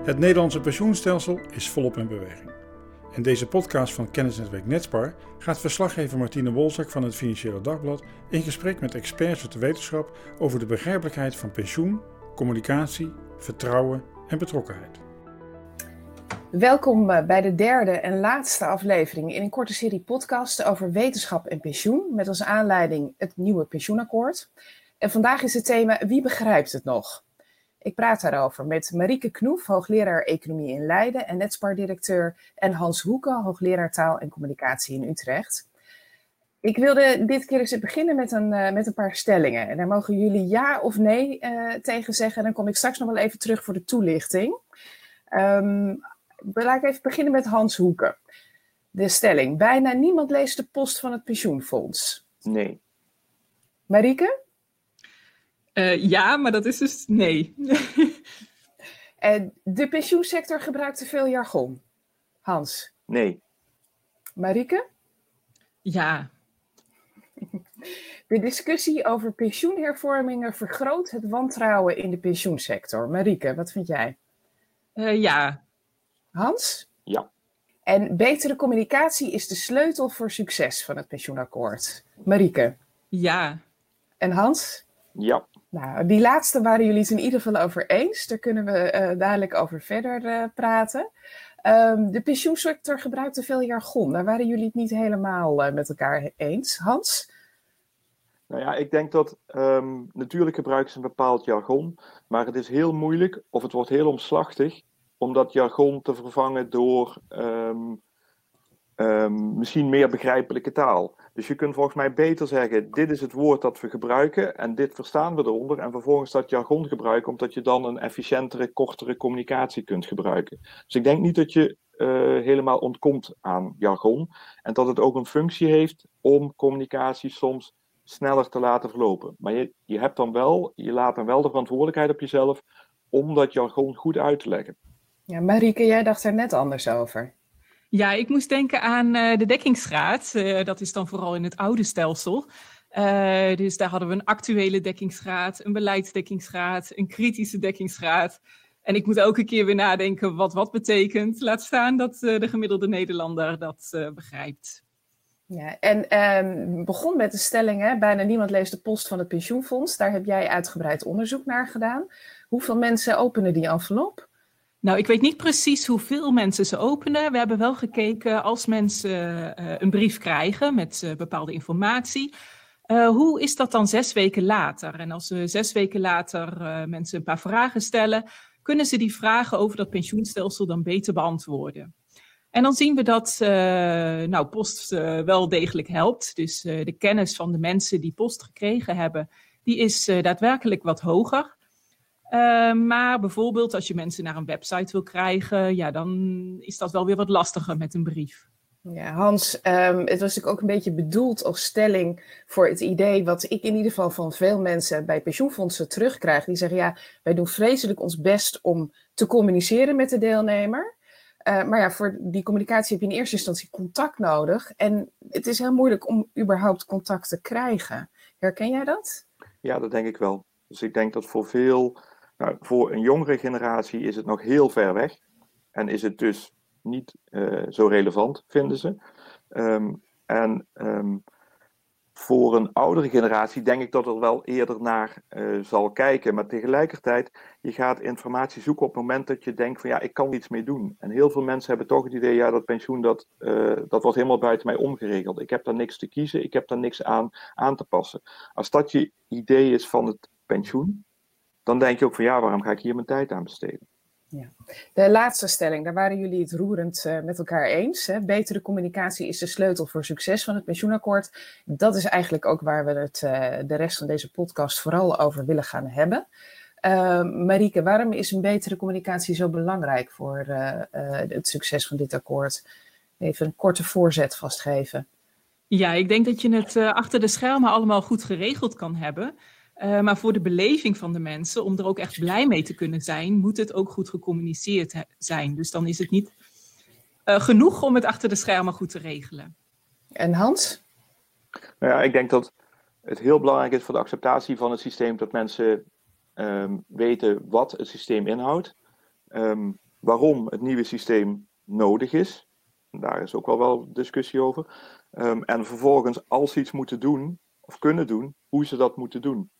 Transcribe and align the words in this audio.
Het 0.00 0.18
Nederlandse 0.18 0.60
pensioenstelsel 0.60 1.40
is 1.50 1.70
volop 1.70 1.96
in 1.96 2.08
beweging. 2.08 2.50
In 3.12 3.22
deze 3.22 3.46
podcast 3.46 3.94
van 3.94 4.10
Kennisnetwerk 4.10 4.66
Netspar 4.66 5.14
gaat 5.38 5.60
verslaggever 5.60 6.18
Martine 6.18 6.52
Wolzak 6.52 6.90
van 6.90 7.02
het 7.02 7.14
Financiële 7.14 7.60
Dagblad 7.60 8.02
in 8.30 8.42
gesprek 8.42 8.80
met 8.80 8.94
experts 8.94 9.42
uit 9.42 9.52
de 9.52 9.58
wetenschap 9.58 10.16
over 10.38 10.58
de 10.58 10.66
begrijpelijkheid 10.66 11.36
van 11.36 11.50
pensioen, 11.50 12.00
communicatie, 12.34 13.12
vertrouwen 13.38 14.04
en 14.28 14.38
betrokkenheid. 14.38 14.98
Welkom 16.50 17.10
eh, 17.10 17.26
bij 17.26 17.40
de 17.40 17.54
derde 17.54 17.90
en 17.90 18.20
laatste 18.20 18.66
aflevering 18.66 19.34
in 19.34 19.42
een 19.42 19.50
korte 19.50 19.74
serie 19.74 20.00
podcasts 20.00 20.64
over 20.64 20.92
wetenschap 20.92 21.46
en 21.46 21.60
pensioen, 21.60 22.14
met 22.14 22.28
als 22.28 22.42
aanleiding 22.42 23.14
het 23.18 23.32
nieuwe 23.36 23.64
pensioenakkoord. 23.64 24.50
En 24.98 25.10
vandaag 25.10 25.42
is 25.42 25.54
het 25.54 25.64
thema 25.64 26.00
Wie 26.06 26.22
begrijpt 26.22 26.72
het 26.72 26.84
nog? 26.84 27.24
Ik 27.82 27.94
praat 27.94 28.20
daarover 28.20 28.66
met 28.66 28.90
Marieke 28.94 29.30
Knoef, 29.30 29.66
hoogleraar 29.66 30.22
Economie 30.22 30.74
in 30.74 30.86
Leiden 30.86 31.26
en 31.26 31.36
Netspar-directeur, 31.36 32.36
en 32.54 32.72
Hans 32.72 33.02
Hoeken, 33.02 33.42
hoogleraar 33.42 33.90
Taal 33.90 34.18
en 34.18 34.28
Communicatie 34.28 34.94
in 34.94 35.08
Utrecht. 35.08 35.68
Ik 36.60 36.76
wilde 36.76 37.24
dit 37.24 37.44
keer 37.44 37.60
eens 37.60 37.78
beginnen 37.78 38.16
met 38.16 38.32
een, 38.32 38.52
uh, 38.52 38.70
met 38.70 38.86
een 38.86 38.94
paar 38.94 39.16
stellingen. 39.16 39.68
En 39.68 39.76
daar 39.76 39.86
mogen 39.86 40.18
jullie 40.18 40.46
ja 40.46 40.80
of 40.80 40.98
nee 40.98 41.38
uh, 41.40 41.74
tegen 41.74 42.12
zeggen. 42.12 42.42
Dan 42.42 42.52
kom 42.52 42.68
ik 42.68 42.76
straks 42.76 42.98
nog 42.98 43.08
wel 43.08 43.22
even 43.22 43.38
terug 43.38 43.64
voor 43.64 43.74
de 43.74 43.84
toelichting. 43.84 44.56
Um, 45.30 46.00
laat 46.38 46.82
ik 46.82 46.88
even 46.88 47.02
beginnen 47.02 47.32
met 47.32 47.44
Hans 47.44 47.76
Hoeken. 47.76 48.16
De 48.90 49.08
stelling: 49.08 49.58
bijna 49.58 49.92
niemand 49.92 50.30
leest 50.30 50.56
de 50.56 50.64
post 50.72 51.00
van 51.00 51.12
het 51.12 51.24
pensioenfonds. 51.24 52.26
Nee. 52.42 52.80
Marieke? 53.86 54.40
Uh, 55.80 56.04
ja, 56.04 56.36
maar 56.36 56.52
dat 56.52 56.66
is 56.66 56.78
dus 56.78 57.04
nee. 57.06 57.54
en 59.18 59.52
de 59.62 59.88
pensioensector 59.88 60.60
gebruikt 60.60 60.98
te 60.98 61.06
veel 61.06 61.28
jargon. 61.28 61.82
Hans? 62.40 62.92
Nee. 63.04 63.42
Marieke? 64.34 64.86
Ja. 65.82 66.30
De 68.26 68.38
discussie 68.38 69.04
over 69.04 69.32
pensioenhervormingen 69.32 70.54
vergroot 70.54 71.10
het 71.10 71.28
wantrouwen 71.28 71.96
in 71.96 72.10
de 72.10 72.18
pensioensector. 72.18 73.08
Marieke, 73.08 73.54
wat 73.54 73.72
vind 73.72 73.86
jij? 73.86 74.16
Uh, 74.94 75.20
ja. 75.20 75.64
Hans? 76.30 76.90
Ja. 77.04 77.30
En 77.82 78.16
betere 78.16 78.56
communicatie 78.56 79.32
is 79.32 79.48
de 79.48 79.54
sleutel 79.54 80.08
voor 80.08 80.30
succes 80.30 80.84
van 80.84 80.96
het 80.96 81.08
pensioenakkoord. 81.08 82.04
Marieke? 82.24 82.76
Ja. 83.08 83.58
En 84.18 84.30
Hans? 84.30 84.88
Ja. 85.12 85.46
Nou, 85.68 86.06
die 86.06 86.20
laatste 86.20 86.60
waren 86.62 86.84
jullie 86.84 87.00
het 87.00 87.10
in 87.10 87.18
ieder 87.18 87.40
geval 87.40 87.62
over 87.62 87.90
eens. 87.90 88.26
Daar 88.26 88.38
kunnen 88.38 88.64
we 88.64 88.92
uh, 88.94 89.18
dadelijk 89.18 89.54
over 89.54 89.80
verder 89.80 90.24
uh, 90.24 90.44
praten. 90.54 91.10
Um, 91.66 92.10
de 92.10 92.20
pensioensector 92.20 92.98
gebruikt 92.98 93.34
te 93.34 93.42
veel 93.42 93.62
jargon. 93.62 94.12
Daar 94.12 94.24
waren 94.24 94.46
jullie 94.46 94.64
het 94.64 94.74
niet 94.74 94.90
helemaal 94.90 95.66
uh, 95.66 95.72
met 95.72 95.88
elkaar 95.88 96.30
eens. 96.36 96.78
Hans? 96.78 97.32
Nou 98.46 98.62
ja, 98.62 98.74
ik 98.74 98.90
denk 98.90 99.12
dat 99.12 99.38
um, 99.54 100.10
natuurlijk 100.12 100.56
gebruiken 100.56 100.90
ze 100.90 100.96
een 100.96 101.02
bepaald 101.02 101.44
jargon, 101.44 101.98
maar 102.26 102.46
het 102.46 102.54
is 102.54 102.68
heel 102.68 102.92
moeilijk 102.92 103.42
of 103.50 103.62
het 103.62 103.72
wordt 103.72 103.90
heel 103.90 104.08
omslachtig 104.08 104.82
om 105.18 105.32
dat 105.32 105.52
jargon 105.52 106.02
te 106.02 106.14
vervangen 106.14 106.70
door 106.70 107.16
um, 107.28 108.02
misschien 109.58 109.88
meer 109.88 110.08
begrijpelijke 110.08 110.72
taal. 110.72 111.16
Dus 111.32 111.46
je 111.46 111.54
kunt 111.54 111.74
volgens 111.74 111.94
mij 111.94 112.12
beter 112.12 112.46
zeggen: 112.46 112.90
dit 112.90 113.10
is 113.10 113.20
het 113.20 113.32
woord 113.32 113.62
dat 113.62 113.80
we 113.80 113.88
gebruiken 113.88 114.56
en 114.56 114.74
dit 114.74 114.94
verstaan 114.94 115.36
we 115.36 115.42
eronder. 115.42 115.78
En 115.78 115.90
vervolgens 115.90 116.30
dat 116.30 116.50
jargon 116.50 116.86
gebruiken, 116.86 117.30
omdat 117.30 117.54
je 117.54 117.60
dan 117.60 117.84
een 117.84 117.98
efficiëntere, 117.98 118.72
kortere 118.72 119.16
communicatie 119.16 119.82
kunt 119.82 120.06
gebruiken. 120.06 120.58
Dus 120.60 120.94
ik 120.94 121.04
denk 121.04 121.20
niet 121.20 121.34
dat 121.34 121.52
je 121.52 121.76
uh, 121.96 122.08
helemaal 122.44 122.78
ontkomt 122.78 123.34
aan 123.40 123.74
jargon. 123.78 124.30
En 124.62 124.72
dat 124.72 124.86
het 124.86 125.00
ook 125.00 125.14
een 125.14 125.26
functie 125.26 125.68
heeft 125.68 126.06
om 126.20 126.54
communicatie 126.56 127.30
soms 127.30 127.74
sneller 128.04 128.48
te 128.48 128.60
laten 128.60 128.90
verlopen. 128.90 129.34
Maar 129.38 129.52
je, 129.52 129.72
je 129.84 129.98
hebt 129.98 130.16
dan 130.16 130.32
wel, 130.32 130.72
je 130.74 130.92
laat 130.92 131.14
dan 131.14 131.26
wel 131.26 131.42
de 131.42 131.48
verantwoordelijkheid 131.48 132.10
op 132.10 132.20
jezelf 132.20 132.62
om 133.08 133.34
dat 133.34 133.52
jargon 133.52 133.94
goed 133.94 134.16
uit 134.16 134.40
te 134.40 134.48
leggen. 134.48 134.76
Ja, 135.24 135.40
Marieke, 135.40 135.86
jij 135.86 136.02
dacht 136.02 136.24
er 136.24 136.34
net 136.34 136.52
anders 136.52 136.88
over. 136.88 137.34
Ja, 137.90 138.12
ik 138.12 138.28
moest 138.28 138.48
denken 138.48 138.82
aan 138.82 139.16
uh, 139.16 139.36
de 139.36 139.46
dekkingsgraad. 139.46 140.32
Uh, 140.36 140.64
dat 140.64 140.80
is 140.80 140.92
dan 140.92 141.08
vooral 141.08 141.34
in 141.34 141.44
het 141.44 141.56
oude 141.56 141.82
stelsel. 141.82 142.48
Uh, 142.98 143.56
dus 143.56 143.76
daar 143.76 143.88
hadden 143.88 144.08
we 144.08 144.14
een 144.14 144.24
actuele 144.24 144.80
dekkingsgraad, 144.80 145.64
een 145.64 145.72
beleidsdekkingsgraad, 145.72 146.92
een 146.94 147.08
kritische 147.08 147.58
dekkingsgraad. 147.58 148.40
En 148.82 148.94
ik 148.94 149.06
moet 149.06 149.16
elke 149.16 149.44
keer 149.44 149.64
weer 149.64 149.74
nadenken 149.74 150.36
wat 150.36 150.52
wat 150.52 150.70
betekent. 150.70 151.40
Laat 151.40 151.62
staan 151.62 151.96
dat 151.96 152.18
de 152.18 152.48
gemiddelde 152.48 152.88
Nederlander 152.88 153.58
dat 153.58 154.10
begrijpt. 154.14 154.84
Ja, 155.46 155.78
en 155.78 156.18
um, 156.44 156.84
begon 156.84 157.16
met 157.16 157.30
de 157.30 157.38
stelling, 157.38 157.80
hè, 157.80 157.98
bijna 157.98 158.22
niemand 158.22 158.50
leest 158.50 158.70
de 158.70 158.80
post 158.80 159.08
van 159.08 159.18
het 159.18 159.28
pensioenfonds. 159.28 159.96
Daar 159.96 160.12
heb 160.12 160.24
jij 160.24 160.48
uitgebreid 160.48 161.04
onderzoek 161.04 161.44
naar 161.44 161.66
gedaan. 161.66 162.06
Hoeveel 162.48 162.76
mensen 162.76 163.18
openen 163.18 163.52
die 163.52 163.68
envelop? 163.68 164.28
Nou, 164.80 164.98
ik 164.98 165.06
weet 165.06 165.20
niet 165.20 165.36
precies 165.36 165.86
hoeveel 165.86 166.30
mensen 166.30 166.66
ze 166.66 166.76
openen. 166.76 167.32
We 167.32 167.38
hebben 167.38 167.58
wel 167.58 167.74
gekeken 167.74 168.42
als 168.42 168.66
mensen 168.66 169.10
uh, 169.60 169.74
een 169.78 169.90
brief 169.90 170.18
krijgen 170.18 170.74
met 170.74 171.02
uh, 171.04 171.14
bepaalde 171.14 171.52
informatie. 171.52 172.34
Uh, 172.86 173.08
hoe 173.08 173.40
is 173.40 173.56
dat 173.56 173.70
dan 173.70 173.86
zes 173.86 174.12
weken 174.12 174.44
later? 174.44 175.00
En 175.00 175.10
als 175.10 175.28
we 175.28 175.46
zes 175.46 175.72
weken 175.72 176.00
later 176.00 176.58
mensen 176.88 177.18
een 177.18 177.24
paar 177.24 177.38
vragen 177.38 177.80
stellen, 177.80 178.30
kunnen 178.62 178.86
ze 178.86 178.98
die 178.98 179.14
vragen 179.14 179.58
over 179.58 179.76
dat 179.76 179.90
pensioenstelsel 179.90 180.66
dan 180.66 180.82
beter 180.82 181.12
beantwoorden. 181.12 181.94
En 182.50 182.62
dan 182.62 182.72
zien 182.72 182.94
we 182.94 183.02
dat 183.02 183.36
nou, 184.28 184.46
post 184.46 184.90
wel 185.24 185.48
degelijk 185.48 185.88
helpt. 185.88 186.36
Dus 186.36 186.60
de 186.60 186.94
kennis 186.98 187.36
van 187.36 187.52
de 187.52 187.58
mensen 187.58 188.00
die 188.00 188.12
post 188.12 188.42
gekregen 188.42 188.96
hebben, 188.96 189.28
die 189.62 189.76
is 189.76 190.04
daadwerkelijk 190.04 190.82
wat 190.82 191.00
hoger. 191.00 191.56
Uh, 192.30 192.72
maar 192.72 193.20
bijvoorbeeld 193.20 193.74
als 193.74 193.86
je 193.86 193.94
mensen 193.94 194.24
naar 194.24 194.36
een 194.36 194.44
website 194.44 194.92
wil 194.92 195.02
krijgen, 195.02 195.76
ja, 195.76 195.90
dan 195.90 196.56
is 196.60 196.78
dat 196.78 196.90
wel 196.90 197.06
weer 197.06 197.16
wat 197.16 197.28
lastiger 197.28 197.76
met 197.76 197.94
een 197.94 198.02
brief. 198.02 198.48
Ja, 198.82 199.12
Hans, 199.12 199.54
um, 199.54 199.98
het 199.98 200.08
was 200.08 200.20
natuurlijk 200.20 200.46
ook 200.46 200.60
een 200.60 200.66
beetje 200.66 200.92
bedoeld 200.92 201.44
als 201.44 201.62
stelling 201.62 202.42
voor 202.46 202.68
het 202.68 202.80
idee 202.80 203.24
wat 203.24 203.42
ik 203.42 203.62
in 203.62 203.76
ieder 203.76 203.90
geval 203.90 204.10
van 204.10 204.32
veel 204.32 204.60
mensen 204.60 205.06
bij 205.06 205.20
pensioenfondsen 205.20 205.88
terugkrijg. 205.88 206.44
Die 206.44 206.56
zeggen, 206.56 206.78
ja, 206.78 206.96
wij 207.22 207.34
doen 207.34 207.46
vreselijk 207.46 208.00
ons 208.00 208.20
best 208.20 208.58
om 208.62 208.92
te 209.14 209.26
communiceren 209.26 209.96
met 209.96 210.10
de 210.10 210.18
deelnemer. 210.18 210.96
Uh, 211.48 211.64
maar 211.64 211.80
ja, 211.80 211.90
voor 211.90 212.16
die 212.20 212.42
communicatie 212.42 212.96
heb 212.96 213.04
je 213.04 213.12
in 213.12 213.18
eerste 213.18 213.36
instantie 213.36 213.70
contact 213.70 214.18
nodig. 214.18 214.72
En 214.76 215.12
het 215.28 215.46
is 215.46 215.58
heel 215.58 215.72
moeilijk 215.72 216.08
om 216.08 216.30
überhaupt 216.38 216.84
contact 216.84 217.28
te 217.28 217.40
krijgen. 217.40 218.10
Herken 218.38 218.70
jij 218.70 218.84
dat? 218.84 219.26
Ja, 219.60 219.78
dat 219.78 219.90
denk 219.90 220.06
ik 220.06 220.16
wel. 220.16 220.44
Dus 220.66 220.82
ik 220.82 220.94
denk 220.94 221.12
dat 221.12 221.24
voor 221.24 221.46
veel 221.46 222.00
nou, 222.40 222.56
voor 222.60 222.92
een 222.92 223.00
jongere 223.00 223.38
generatie 223.38 224.00
is 224.00 224.16
het 224.16 224.26
nog 224.26 224.42
heel 224.42 224.68
ver 224.68 224.94
weg 224.94 225.18
en 225.70 225.88
is 225.88 226.02
het 226.02 226.18
dus 226.18 226.54
niet 226.82 227.14
uh, 227.30 227.62
zo 227.68 227.86
relevant, 227.86 228.44
vinden 228.48 228.78
ze. 228.78 228.96
Um, 229.48 230.02
en 230.26 230.66
um, 230.74 231.24
voor 232.12 232.56
een 232.56 232.72
oudere 232.72 233.08
generatie 233.08 233.62
denk 233.62 233.82
ik 233.82 233.92
dat 233.92 234.06
er 234.06 234.20
wel 234.20 234.44
eerder 234.44 234.80
naar 234.80 235.22
uh, 235.30 235.64
zal 235.64 235.90
kijken. 235.90 236.34
Maar 236.34 236.46
tegelijkertijd, 236.46 237.30
je 237.60 237.72
gaat 237.72 238.00
informatie 238.00 238.62
zoeken 238.62 238.86
op 238.86 238.94
het 238.94 239.02
moment 239.02 239.26
dat 239.26 239.44
je 239.44 239.54
denkt 239.54 239.80
van 239.80 239.90
ja, 239.90 240.00
ik 240.00 240.14
kan 240.14 240.32
iets 240.32 240.48
mee 240.48 240.62
doen. 240.62 240.96
En 240.98 241.10
heel 241.10 241.30
veel 241.30 241.42
mensen 241.42 241.68
hebben 241.68 241.86
toch 241.86 242.04
het 242.04 242.12
idee, 242.12 242.34
ja, 242.34 242.50
dat 242.50 242.64
pensioen, 242.64 243.00
dat, 243.00 243.26
uh, 243.38 243.76
dat 243.88 244.02
wordt 244.02 244.16
helemaal 244.16 244.38
buiten 244.38 244.66
mij 244.66 244.76
omgeregeld. 244.76 245.40
Ik 245.40 245.50
heb 245.50 245.64
daar 245.64 245.74
niks 245.74 245.98
te 245.98 246.08
kiezen, 246.08 246.44
ik 246.44 246.52
heb 246.52 246.68
daar 246.68 246.78
niks 246.78 247.02
aan 247.02 247.30
aan 247.54 247.76
te 247.76 247.84
passen. 247.84 248.22
Als 248.52 248.70
dat 248.70 248.90
je 248.90 249.12
idee 249.28 249.72
is 249.72 249.88
van 249.88 250.06
het 250.06 250.30
pensioen, 250.46 251.04
dan 251.70 251.78
denk 251.78 251.98
je 251.98 252.04
ook 252.04 252.14
van 252.14 252.24
ja, 252.24 252.40
waarom 252.40 252.62
ga 252.62 252.70
ik 252.70 252.80
hier 252.80 252.94
mijn 252.94 253.06
tijd 253.06 253.32
aan 253.32 253.42
besteden? 253.42 253.88
Ja. 254.26 254.52
De 254.92 255.10
laatste 255.10 255.46
stelling, 255.46 255.84
daar 255.84 255.94
waren 255.94 256.18
jullie 256.18 256.40
het 256.40 256.52
roerend 256.52 257.04
uh, 257.06 257.20
met 257.20 257.38
elkaar 257.38 257.64
eens. 257.64 258.06
Hè? 258.06 258.20
Betere 258.20 258.62
communicatie 258.62 259.28
is 259.28 259.38
de 259.38 259.46
sleutel 259.46 259.86
voor 259.86 260.04
succes 260.04 260.44
van 260.44 260.54
het 260.54 260.64
pensioenakkoord. 260.64 261.30
Dat 261.64 261.96
is 261.96 262.04
eigenlijk 262.04 262.46
ook 262.46 262.60
waar 262.60 262.84
we 262.84 262.92
het 262.92 263.22
uh, 263.24 263.56
de 263.66 263.74
rest 263.74 263.98
van 263.98 264.06
deze 264.06 264.30
podcast 264.30 264.80
vooral 264.80 265.18
over 265.18 265.44
willen 265.44 265.64
gaan 265.64 265.86
hebben. 265.86 266.26
Uh, 266.86 267.22
Marieke, 267.22 267.82
waarom 267.82 268.12
is 268.12 268.30
een 268.30 268.40
betere 268.40 268.76
communicatie 268.76 269.34
zo 269.34 269.48
belangrijk 269.48 270.10
voor 270.10 270.44
het 271.28 271.48
succes 271.48 271.86
van 271.86 271.96
dit 271.96 272.14
akkoord? 272.14 272.66
Even 273.18 273.46
een 273.46 273.56
korte 273.56 273.84
voorzet 273.84 274.36
vastgeven. 274.36 275.06
Ja, 275.66 275.92
ik 275.92 276.08
denk 276.08 276.24
dat 276.24 276.42
je 276.42 276.54
het 276.54 276.76
achter 276.76 277.20
de 277.20 277.28
schermen 277.28 277.70
allemaal 277.70 278.02
goed 278.02 278.24
geregeld 278.24 278.74
kan 278.74 278.94
hebben. 278.94 279.34
Uh, 279.82 280.00
maar 280.00 280.18
voor 280.18 280.32
de 280.32 280.40
beleving 280.40 280.96
van 280.98 281.12
de 281.12 281.18
mensen, 281.18 281.64
om 281.64 281.78
er 281.78 281.86
ook 281.86 281.98
echt 281.98 282.18
blij 282.18 282.46
mee 282.46 282.62
te 282.62 282.74
kunnen 282.74 283.00
zijn, 283.00 283.38
moet 283.38 283.56
het 283.56 283.72
ook 283.72 283.90
goed 283.90 284.08
gecommuniceerd 284.08 285.04
zijn. 285.18 285.54
Dus 285.54 285.70
dan 285.70 285.86
is 285.86 285.98
het 285.98 286.10
niet 286.10 286.32
uh, 287.24 287.40
genoeg 287.40 287.82
om 287.82 287.94
het 287.94 288.04
achter 288.04 288.28
de 288.28 288.34
schermen 288.34 288.72
goed 288.72 288.88
te 288.88 288.98
regelen. 288.98 289.56
En 290.12 290.32
Hans? 290.32 290.82
Nou 291.78 291.92
ja, 291.92 292.02
ik 292.02 292.12
denk 292.12 292.30
dat 292.30 292.52
het 293.00 293.18
heel 293.18 293.40
belangrijk 293.40 293.72
is 293.72 293.82
voor 293.82 293.94
de 293.94 294.00
acceptatie 294.00 294.56
van 294.56 294.70
het 294.70 294.80
systeem 294.80 295.16
dat 295.16 295.32
mensen 295.32 295.84
um, 296.34 296.84
weten 296.86 297.48
wat 297.48 297.72
het 297.72 297.88
systeem 297.88 298.26
inhoudt. 298.26 298.76
Um, 299.28 299.78
waarom 299.98 300.46
het 300.46 300.60
nieuwe 300.60 300.84
systeem 300.84 301.48
nodig 301.64 302.12
is. 302.12 302.48
Daar 302.90 303.22
is 303.22 303.34
ook 303.34 303.46
wel 303.46 303.58
wel 303.58 303.92
discussie 303.92 304.40
over. 304.40 304.66
Ehm, 305.10 305.42
en 305.42 305.66
vervolgens, 305.66 306.28
als 306.28 306.52
ze 306.52 306.60
iets 306.60 306.70
moeten 306.70 307.00
doen 307.00 307.38
of 307.60 307.78
kunnen 307.78 308.06
doen, 308.06 308.34
hoe 308.48 308.66
ze 308.66 308.76
dat 308.76 308.96
moeten 308.96 309.22
doen. 309.22 309.50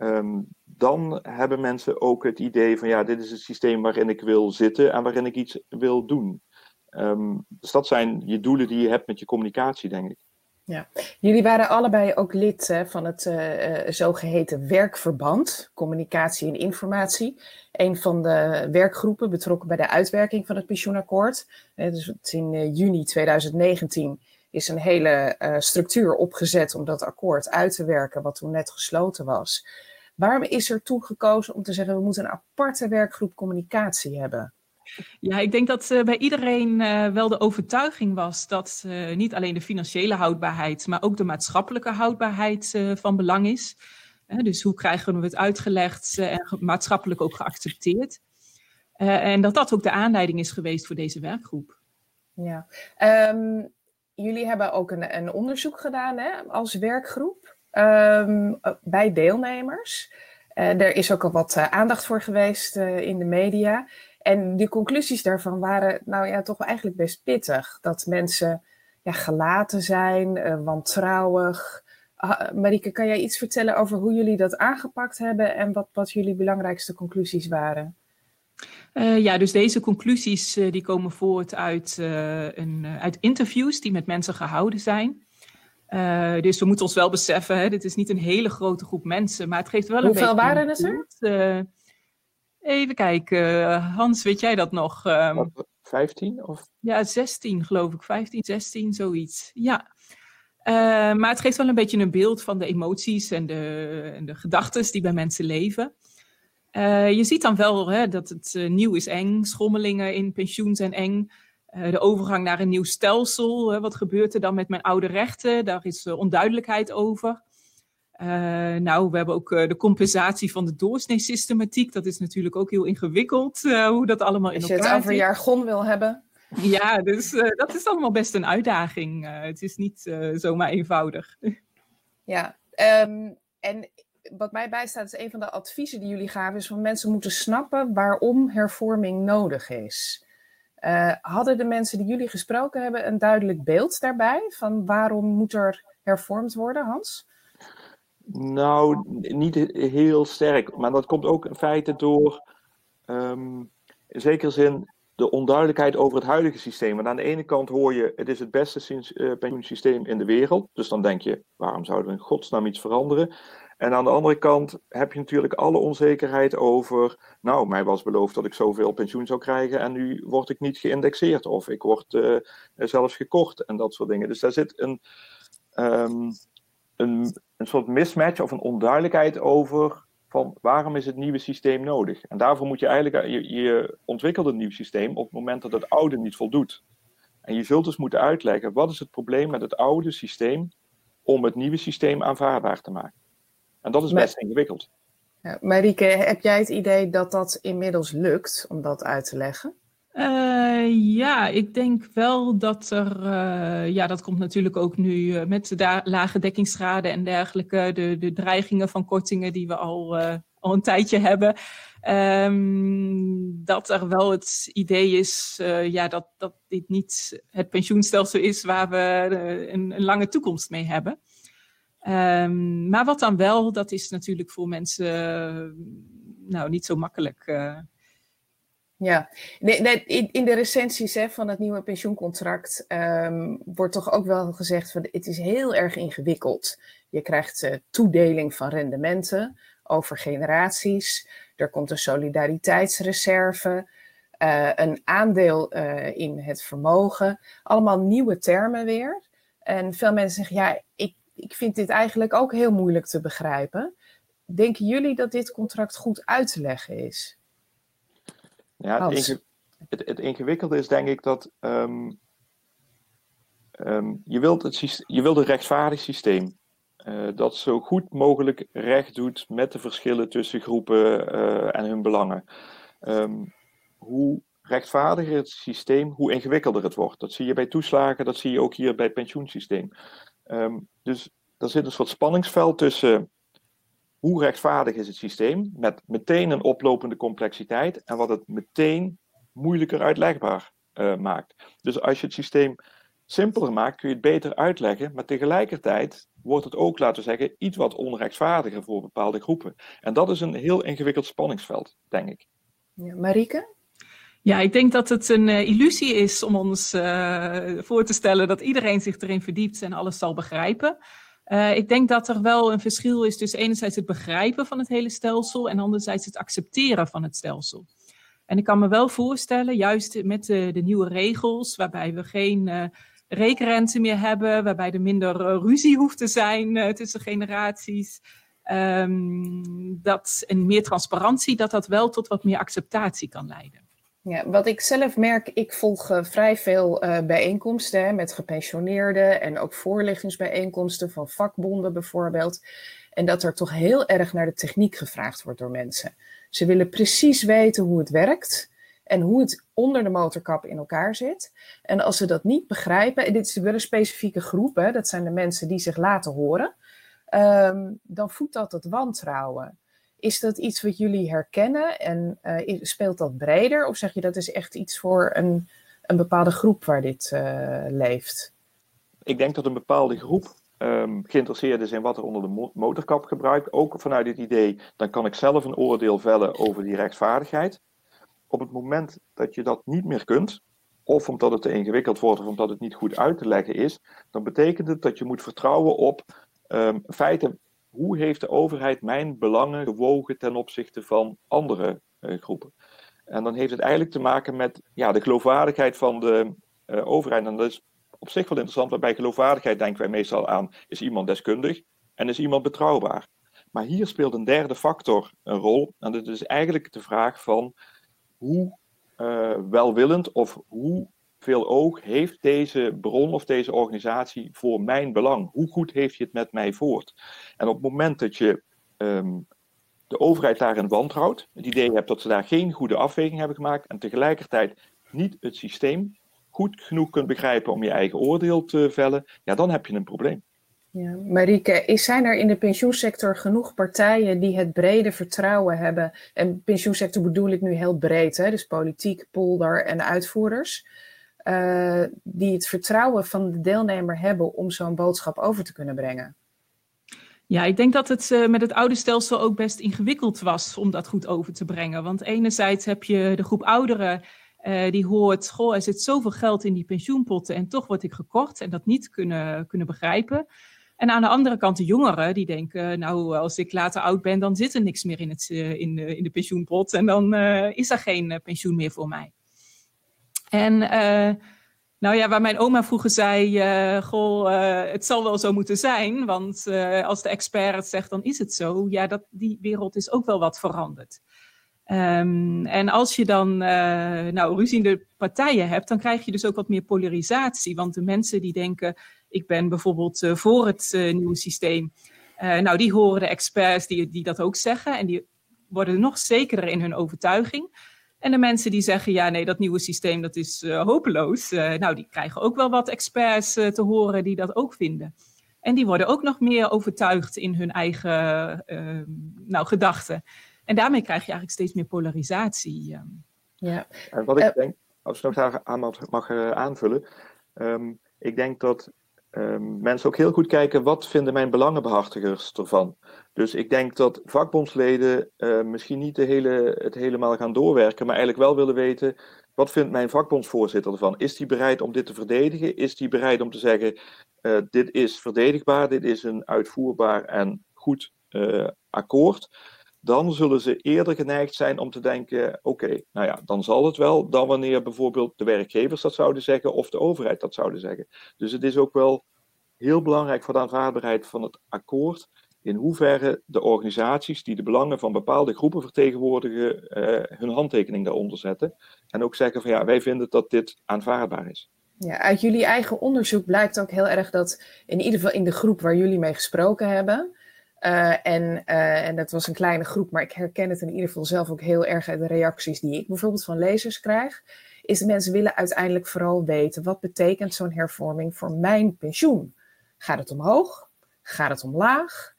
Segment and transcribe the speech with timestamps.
[0.00, 4.20] Ehm, dan hebben mensen ook het idee van ja, dit is het systeem waarin ik
[4.20, 6.42] wil zitten en waarin ik iets wil doen.
[6.88, 10.18] Ehm, dus dat zijn je doelen die je hebt met je communicatie, denk ik.
[10.64, 10.88] Ja,
[11.20, 17.40] jullie waren allebei ook lid hè, van het uh, zogeheten werkverband, communicatie en informatie.
[17.72, 21.46] Een van de werkgroepen betrokken bij de uitwerking van het pensioenakkoord.
[21.76, 24.20] Uh, dus in juni 2019
[24.50, 29.24] is een hele structuur opgezet om dat akkoord uit te werken, wat toen net gesloten
[29.24, 29.64] was.
[30.20, 34.54] Waarom is er toen gekozen om te zeggen we moeten een aparte werkgroep communicatie hebben?
[35.20, 39.34] Ja, ik denk dat uh, bij iedereen uh, wel de overtuiging was dat uh, niet
[39.34, 43.76] alleen de financiële houdbaarheid, maar ook de maatschappelijke houdbaarheid van belang is.
[44.26, 48.20] dus hoe krijgen we het uitgelegd en maatschappelijk ook geaccepteerd?
[48.96, 51.78] en dat dat ook de aanleiding is geweest voor deze werkgroep.
[52.32, 52.66] Ja,
[53.32, 53.72] um,
[54.14, 60.12] jullie hebben ook een, een onderzoek gedaan hè, als werkgroep um, bij deelnemers.
[60.54, 63.86] er is ook al wat aandacht voor geweest in de media.
[64.22, 67.78] En de conclusies daarvan waren nou ja, toch eigenlijk best pittig.
[67.80, 68.62] Dat mensen
[69.02, 71.82] ja, gelaten zijn, wantrouwig.
[72.24, 76.10] Uh, Marieke, kan jij iets vertellen over hoe jullie dat aangepakt hebben en wat, wat
[76.10, 77.94] jullie belangrijkste conclusies waren?
[78.94, 81.96] Ja, dus deze conclusies die komen voort uit,
[82.54, 85.26] een, uit interviews die met mensen gehouden zijn.
[86.40, 89.48] Dus we moeten ons wel beseffen, hè, dit is niet een hele grote groep mensen,
[89.48, 90.52] maar het geeft wel Hoeveel een beetje...
[90.52, 91.66] Hoeveel waren er?
[92.60, 95.04] Even kijken, Hans, weet jij dat nog?
[95.06, 95.52] Um,
[95.82, 96.68] 15 of?
[96.80, 99.50] Ja, 16 geloof ik, 15, 16, zoiets.
[99.54, 99.94] Ja.
[100.64, 100.74] Uh,
[101.14, 104.34] maar het geeft wel een beetje een beeld van de emoties en de, en de
[104.34, 105.94] gedachten die bij mensen leven.
[106.72, 110.74] Uh, je ziet dan wel hè, dat het uh, nieuw is eng, schommelingen in pensioen
[110.76, 111.30] zijn eng.
[111.76, 115.64] Uh, de overgang naar een nieuw stelsel, wat gebeurt er dan met mijn oude rechten?
[115.64, 117.42] Daar is onduidelijkheid over.
[118.22, 118.26] Uh,
[118.74, 121.92] nou, we hebben ook uh, de compensatie van de doorsneesystematiek.
[121.92, 124.78] Dat is natuurlijk ook heel ingewikkeld, uh, hoe dat allemaal in elkaar zit.
[124.78, 126.24] Als je het over jargon wil hebben.
[126.62, 129.26] Ja, dus dat is allemaal best een uitdaging.
[129.42, 131.36] het is niet zomaar eenvoudig.
[132.24, 132.58] Ja,
[133.04, 133.90] um, en
[134.36, 136.58] wat mij bijstaat is een van de adviezen die jullie gaven...
[136.58, 140.24] is van mensen moeten snappen waarom hervorming nodig is.
[141.20, 144.42] Hadden de mensen die jullie gesproken hebben een duidelijk beeld daarbij...
[144.48, 147.28] van waarom moet er hervormd worden, Hans?
[148.32, 150.76] Nou, niet heel sterk.
[150.76, 152.42] Maar dat komt ook in feite door,
[153.06, 153.70] um,
[154.08, 156.94] in zekere zin, de onduidelijkheid over het huidige systeem.
[156.96, 160.24] Want aan de ene kant hoor je, het is het beste uh, pensioensysteem in de
[160.24, 160.68] wereld.
[160.72, 163.34] Dus dan denk je, waarom zouden we in godsnaam iets veranderen?
[163.80, 168.34] En aan de andere kant heb je natuurlijk alle onzekerheid over, nou, mij was beloofd
[168.34, 172.12] dat ik zoveel pensioen zou krijgen en nu word ik niet geïndexeerd of ik word
[172.12, 172.36] uh,
[172.76, 174.28] zelfs gekort en dat soort dingen.
[174.28, 175.00] Dus daar zit een,
[175.74, 176.32] um,
[176.96, 182.24] een, een soort mismatch of een onduidelijkheid over van waarom is het nieuwe systeem nodig.
[182.24, 185.72] En daarvoor moet je eigenlijk, je, je ontwikkelt een nieuw systeem op het moment dat
[185.72, 186.84] het oude niet voldoet.
[187.40, 190.68] En je zult dus moeten uitleggen, wat is het probleem met het oude systeem
[191.22, 193.18] om het nieuwe systeem aanvaardbaar te maken.
[193.80, 194.88] En dat is best maar, ingewikkeld.
[195.42, 199.74] Ja, Marieke, heb jij het idee dat dat inmiddels lukt om dat uit te leggen?
[200.12, 205.44] Uh, ja, ik denk wel dat er, uh, ja, dat komt natuurlijk ook nu uh,
[205.44, 210.16] met de lage dekkingsgraden en dergelijke, de, de dreigingen van kortingen die we al,
[210.54, 211.56] al een tijdje hebben,
[212.08, 218.64] um, dat er wel het idee is ja, dat, dat dit niet het pensioenstelsel is
[218.64, 219.26] waar we
[219.70, 221.18] een, een lange toekomst mee hebben.
[222.08, 225.06] Um, maar wat dan wel, dat is natuurlijk voor mensen
[226.48, 227.44] nou, niet zo makkelijk.
[228.96, 229.30] Ja,
[230.32, 235.08] in, de recensies hè, van het nieuwe pensioencontract um, wordt toch ook wel gezegd van
[235.10, 236.80] het is heel erg ingewikkeld.
[237.08, 241.28] Je krijgt uh, toedeling van rendementen over generaties.
[241.56, 243.88] Er komt een solidariteitsreserve,
[244.74, 245.68] een aandeel
[246.12, 247.40] in het vermogen.
[247.62, 249.22] Allemaal nieuwe termen weer.
[249.60, 253.94] En veel mensen zeggen ja, ik, ik vind dit eigenlijk ook heel moeilijk te begrijpen.
[254.44, 257.38] Denken jullie dat dit contract goed uit te leggen is?
[258.76, 259.40] Ja, het, inge
[259.88, 262.18] het, het, ingewikkelde is denk ik dat um,
[263.72, 266.58] um, je, wilt het, je wilt een rechtvaardig systeem.
[267.06, 272.02] Uh, dat zo goed mogelijk recht doet met de verschillen tussen groepen uh, en hun
[272.02, 272.44] belangen.
[273.00, 273.54] Um,
[273.98, 277.20] hoe rechtvaardiger het systeem, hoe ingewikkelder het wordt.
[277.20, 279.88] Dat zie je bij toeslagen, dat zie je ook hier bij het pensioensysteem.
[281.02, 283.30] Dus er zit een soort spanningsveld tussen
[284.18, 289.18] hoe rechtvaardig is het systeem, met meteen een oplopende complexiteit en wat het meteen
[289.52, 290.72] moeilijker uitlegbaar
[291.18, 291.54] maakt.
[291.80, 292.74] Dus als je het systeem
[293.24, 297.54] simpeler maakt, kun je het beter uitleggen, maar tegelijkertijd wordt het ook, laten we zeggen,
[297.58, 299.74] iets wat onrechtvaardiger voor bepaalde groepen.
[300.00, 302.46] En dat is een heel ingewikkeld spanningsveld, denk ik.
[302.92, 303.74] Ja, Marieke?
[304.42, 308.48] Ja, ik denk dat het een uh, illusie is om ons uh, voor te stellen
[308.48, 310.96] dat iedereen zich erin verdiept en alles zal begrijpen.
[311.46, 314.88] Uh, ik denk dat er wel een verschil is tussen enerzijds het begrijpen van het
[314.88, 317.86] hele stelsel en anderzijds het accepteren van het stelsel.
[318.46, 322.90] En ik kan me wel voorstellen, juist met de, de nieuwe regels, waarbij we geen
[323.28, 328.20] rekenrente meer hebben, waarbij er minder ruzie hoeft te zijn tussen generaties,
[328.72, 333.89] um, dat, en meer transparantie, dat dat wel tot wat meer acceptatie kan leiden.
[334.22, 339.40] Ja, wat ik zelf merk, ik volg uh, vrij veel uh, bijeenkomsten hè, met gepensioneerden
[339.40, 342.64] en ook voorlichtingsbijeenkomsten van vakbonden bijvoorbeeld.
[343.10, 346.14] En dat er toch heel erg naar de techniek gevraagd wordt door mensen.
[346.50, 348.70] Ze willen precies weten hoe het werkt
[349.04, 351.52] en hoe het onder de motorkap in elkaar zit.
[351.82, 355.24] En als ze dat niet begrijpen, en dit is wel specifieke groep, hè, dat zijn
[355.24, 356.74] de mensen die zich laten horen,
[357.34, 359.78] um, dan voedt dat het wantrouwen.
[360.20, 363.86] Is dat iets wat jullie herkennen en uh, speelt dat breder?
[363.86, 365.68] Of zeg je dat is echt iets voor een,
[366.02, 368.52] een bepaalde groep waar dit uh, leeft?
[369.22, 373.24] Ik denk dat een bepaalde groep um, geïnteresseerd is in wat er onder de motorkap
[373.24, 373.72] gebruikt.
[373.72, 377.80] Ook vanuit het idee, dan kan ik zelf een oordeel vellen over die rechtvaardigheid.
[378.46, 380.60] Op het moment dat je dat niet meer kunt,
[381.04, 383.98] of omdat het te ingewikkeld wordt of omdat het niet goed uit te leggen is,
[384.30, 386.22] dan betekent het dat je moet vertrouwen op
[386.68, 387.58] um, feiten
[387.90, 392.72] hoe heeft de overheid mijn belangen gewogen ten opzichte van andere uh, groepen?
[393.24, 396.54] En dan heeft het eigenlijk te maken met ja, de geloofwaardigheid van de
[396.86, 397.46] uh, overheid.
[397.46, 397.82] En dat is
[398.18, 401.80] op zich wel interessant, want bij geloofwaardigheid denken wij meestal aan: is iemand deskundig
[402.14, 403.26] en is iemand betrouwbaar?
[403.70, 405.94] Maar hier speelt een derde factor een rol.
[405.98, 407.74] En dat is eigenlijk de vraag van
[408.36, 408.78] hoe
[409.16, 411.08] uh, welwillend of hoe
[411.40, 415.50] veel oog heeft deze bron of deze organisatie voor mijn belang?
[415.52, 417.14] Hoe goed heeft je het met mij voort?
[417.56, 418.62] En op het moment dat je
[418.96, 419.46] um,
[420.06, 423.86] de overheid daarin wantrouwt, het idee hebt dat ze daar geen goede afweging hebben gemaakt
[423.86, 424.80] en tegelijkertijd
[425.10, 426.18] niet het systeem
[426.50, 430.04] goed genoeg kunt begrijpen om je eigen oordeel te vellen, ja, dan heb je een
[430.04, 430.42] probleem.
[430.92, 436.12] Ja, Marieke, is, zijn er in de pensioensector genoeg partijen die het brede vertrouwen hebben?
[436.34, 438.50] En pensioensector bedoel ik nu heel breed, hè?
[438.50, 440.86] dus politiek, polder en uitvoerders
[441.44, 446.36] uh, die het vertrouwen van de deelnemer hebben om zo'n boodschap over te kunnen brengen?
[447.46, 450.90] Ja, ik denk dat het uh, met het oude stelsel ook best ingewikkeld was om
[450.90, 452.02] dat goed over te brengen.
[452.02, 454.22] Want enerzijds heb je de groep ouderen
[454.62, 458.12] uh, die hoort, goh, er zit zoveel geld in die pensioenpotten en toch word ik
[458.12, 460.46] gekort en dat niet kunnen, kunnen begrijpen.
[460.96, 464.38] En aan de andere kant de jongeren die denken, nou, als ik later oud ben,
[464.38, 467.34] dan zit er niks meer in, het, in, in de pensioenpot en dan
[467.74, 469.32] is er geen pensioen meer voor mij.
[470.50, 471.44] En uh,
[471.98, 475.76] nou ja, waar mijn oma vroeger zei, uh, goh, uh, het zal wel zo moeten
[475.76, 476.66] zijn, want
[477.04, 478.86] als de expert het zegt, dan is het zo.
[478.88, 481.20] Ja, dat, die wereld is ook wel wat veranderd.
[481.86, 486.68] Um, en als je dan nou, ruziende partijen hebt, dan krijg je dus ook wat
[486.68, 487.74] meer polarisatie.
[487.74, 488.94] Want de mensen die denken,
[489.28, 491.92] ik ben bijvoorbeeld voor het nieuwe systeem,
[492.38, 495.26] nou, die horen de experts die, die dat ook zeggen en die
[495.68, 497.89] worden nog zekerder in hun overtuiging.
[498.20, 501.52] En de mensen die zeggen, ja nee, dat nieuwe systeem dat is uh, hopeloos.
[501.52, 505.14] Uh, nou, die krijgen ook wel wat experts uh, te horen die dat ook vinden.
[505.60, 509.04] En die worden ook nog meer overtuigd in hun eigen ehm,
[509.46, 510.22] nou, gedachten.
[510.64, 512.94] En daarmee krijg je eigenlijk steeds meer polarisatie.
[512.94, 513.06] Ehm.
[513.54, 513.86] Ja.
[514.10, 517.04] En wat ik denk, als ik nog daar aan mag aanvullen.
[517.54, 518.90] Um, ik denk dat
[519.30, 522.96] um, mensen ook heel goed kijken wat vinden mijn belangenbehartigers ervan.
[523.32, 528.16] Dus ik denk dat vakbondsleden uh, misschien niet de hele, het helemaal gaan doorwerken, maar
[528.16, 529.16] eigenlijk wel willen weten
[529.54, 531.18] wat vindt mijn vakbondsvoorzitter ervan?
[531.18, 532.76] Is die bereid om dit te verdedigen?
[532.76, 533.98] Is die bereid om te zeggen
[534.42, 539.48] uh, dit is verdedigbaar, dit is een uitvoerbaar en goed uh, akkoord?
[540.00, 543.96] Dan zullen ze eerder geneigd zijn om te denken: oké, nou ja, dan zal het
[543.96, 548.06] wel, dan wanneer bijvoorbeeld de werkgevers dat zouden zeggen of de overheid dat zouden zeggen.
[548.36, 549.24] Dus het is ook wel
[549.76, 552.28] heel belangrijk voor de aanvaardbaarheid van het akkoord
[552.62, 558.38] in hoeverre de organisaties die de belangen van bepaalde groepen vertegenwoordigen, uh, hun handtekening daaronder
[558.38, 558.74] zetten.
[559.08, 561.70] En ook zeggen van ja, wij vinden dat dit aanvaardbaar is.
[561.98, 565.52] Ja, uit jullie eigen onderzoek blijkt ook heel erg dat in ieder geval in de
[565.52, 567.36] groep waar jullie mee gesproken hebben.
[567.86, 571.06] Uh, en, uh, en dat was een kleine groep, maar ik herken het in ieder
[571.06, 574.42] geval zelf ook heel erg uit de reacties die ik bijvoorbeeld van lezers krijg.
[574.82, 579.54] Is dat mensen willen uiteindelijk vooral weten wat betekent zo'n hervorming voor mijn pensioen?
[579.98, 580.88] Gaat het omhoog?
[581.22, 582.34] Gaat het omlaag?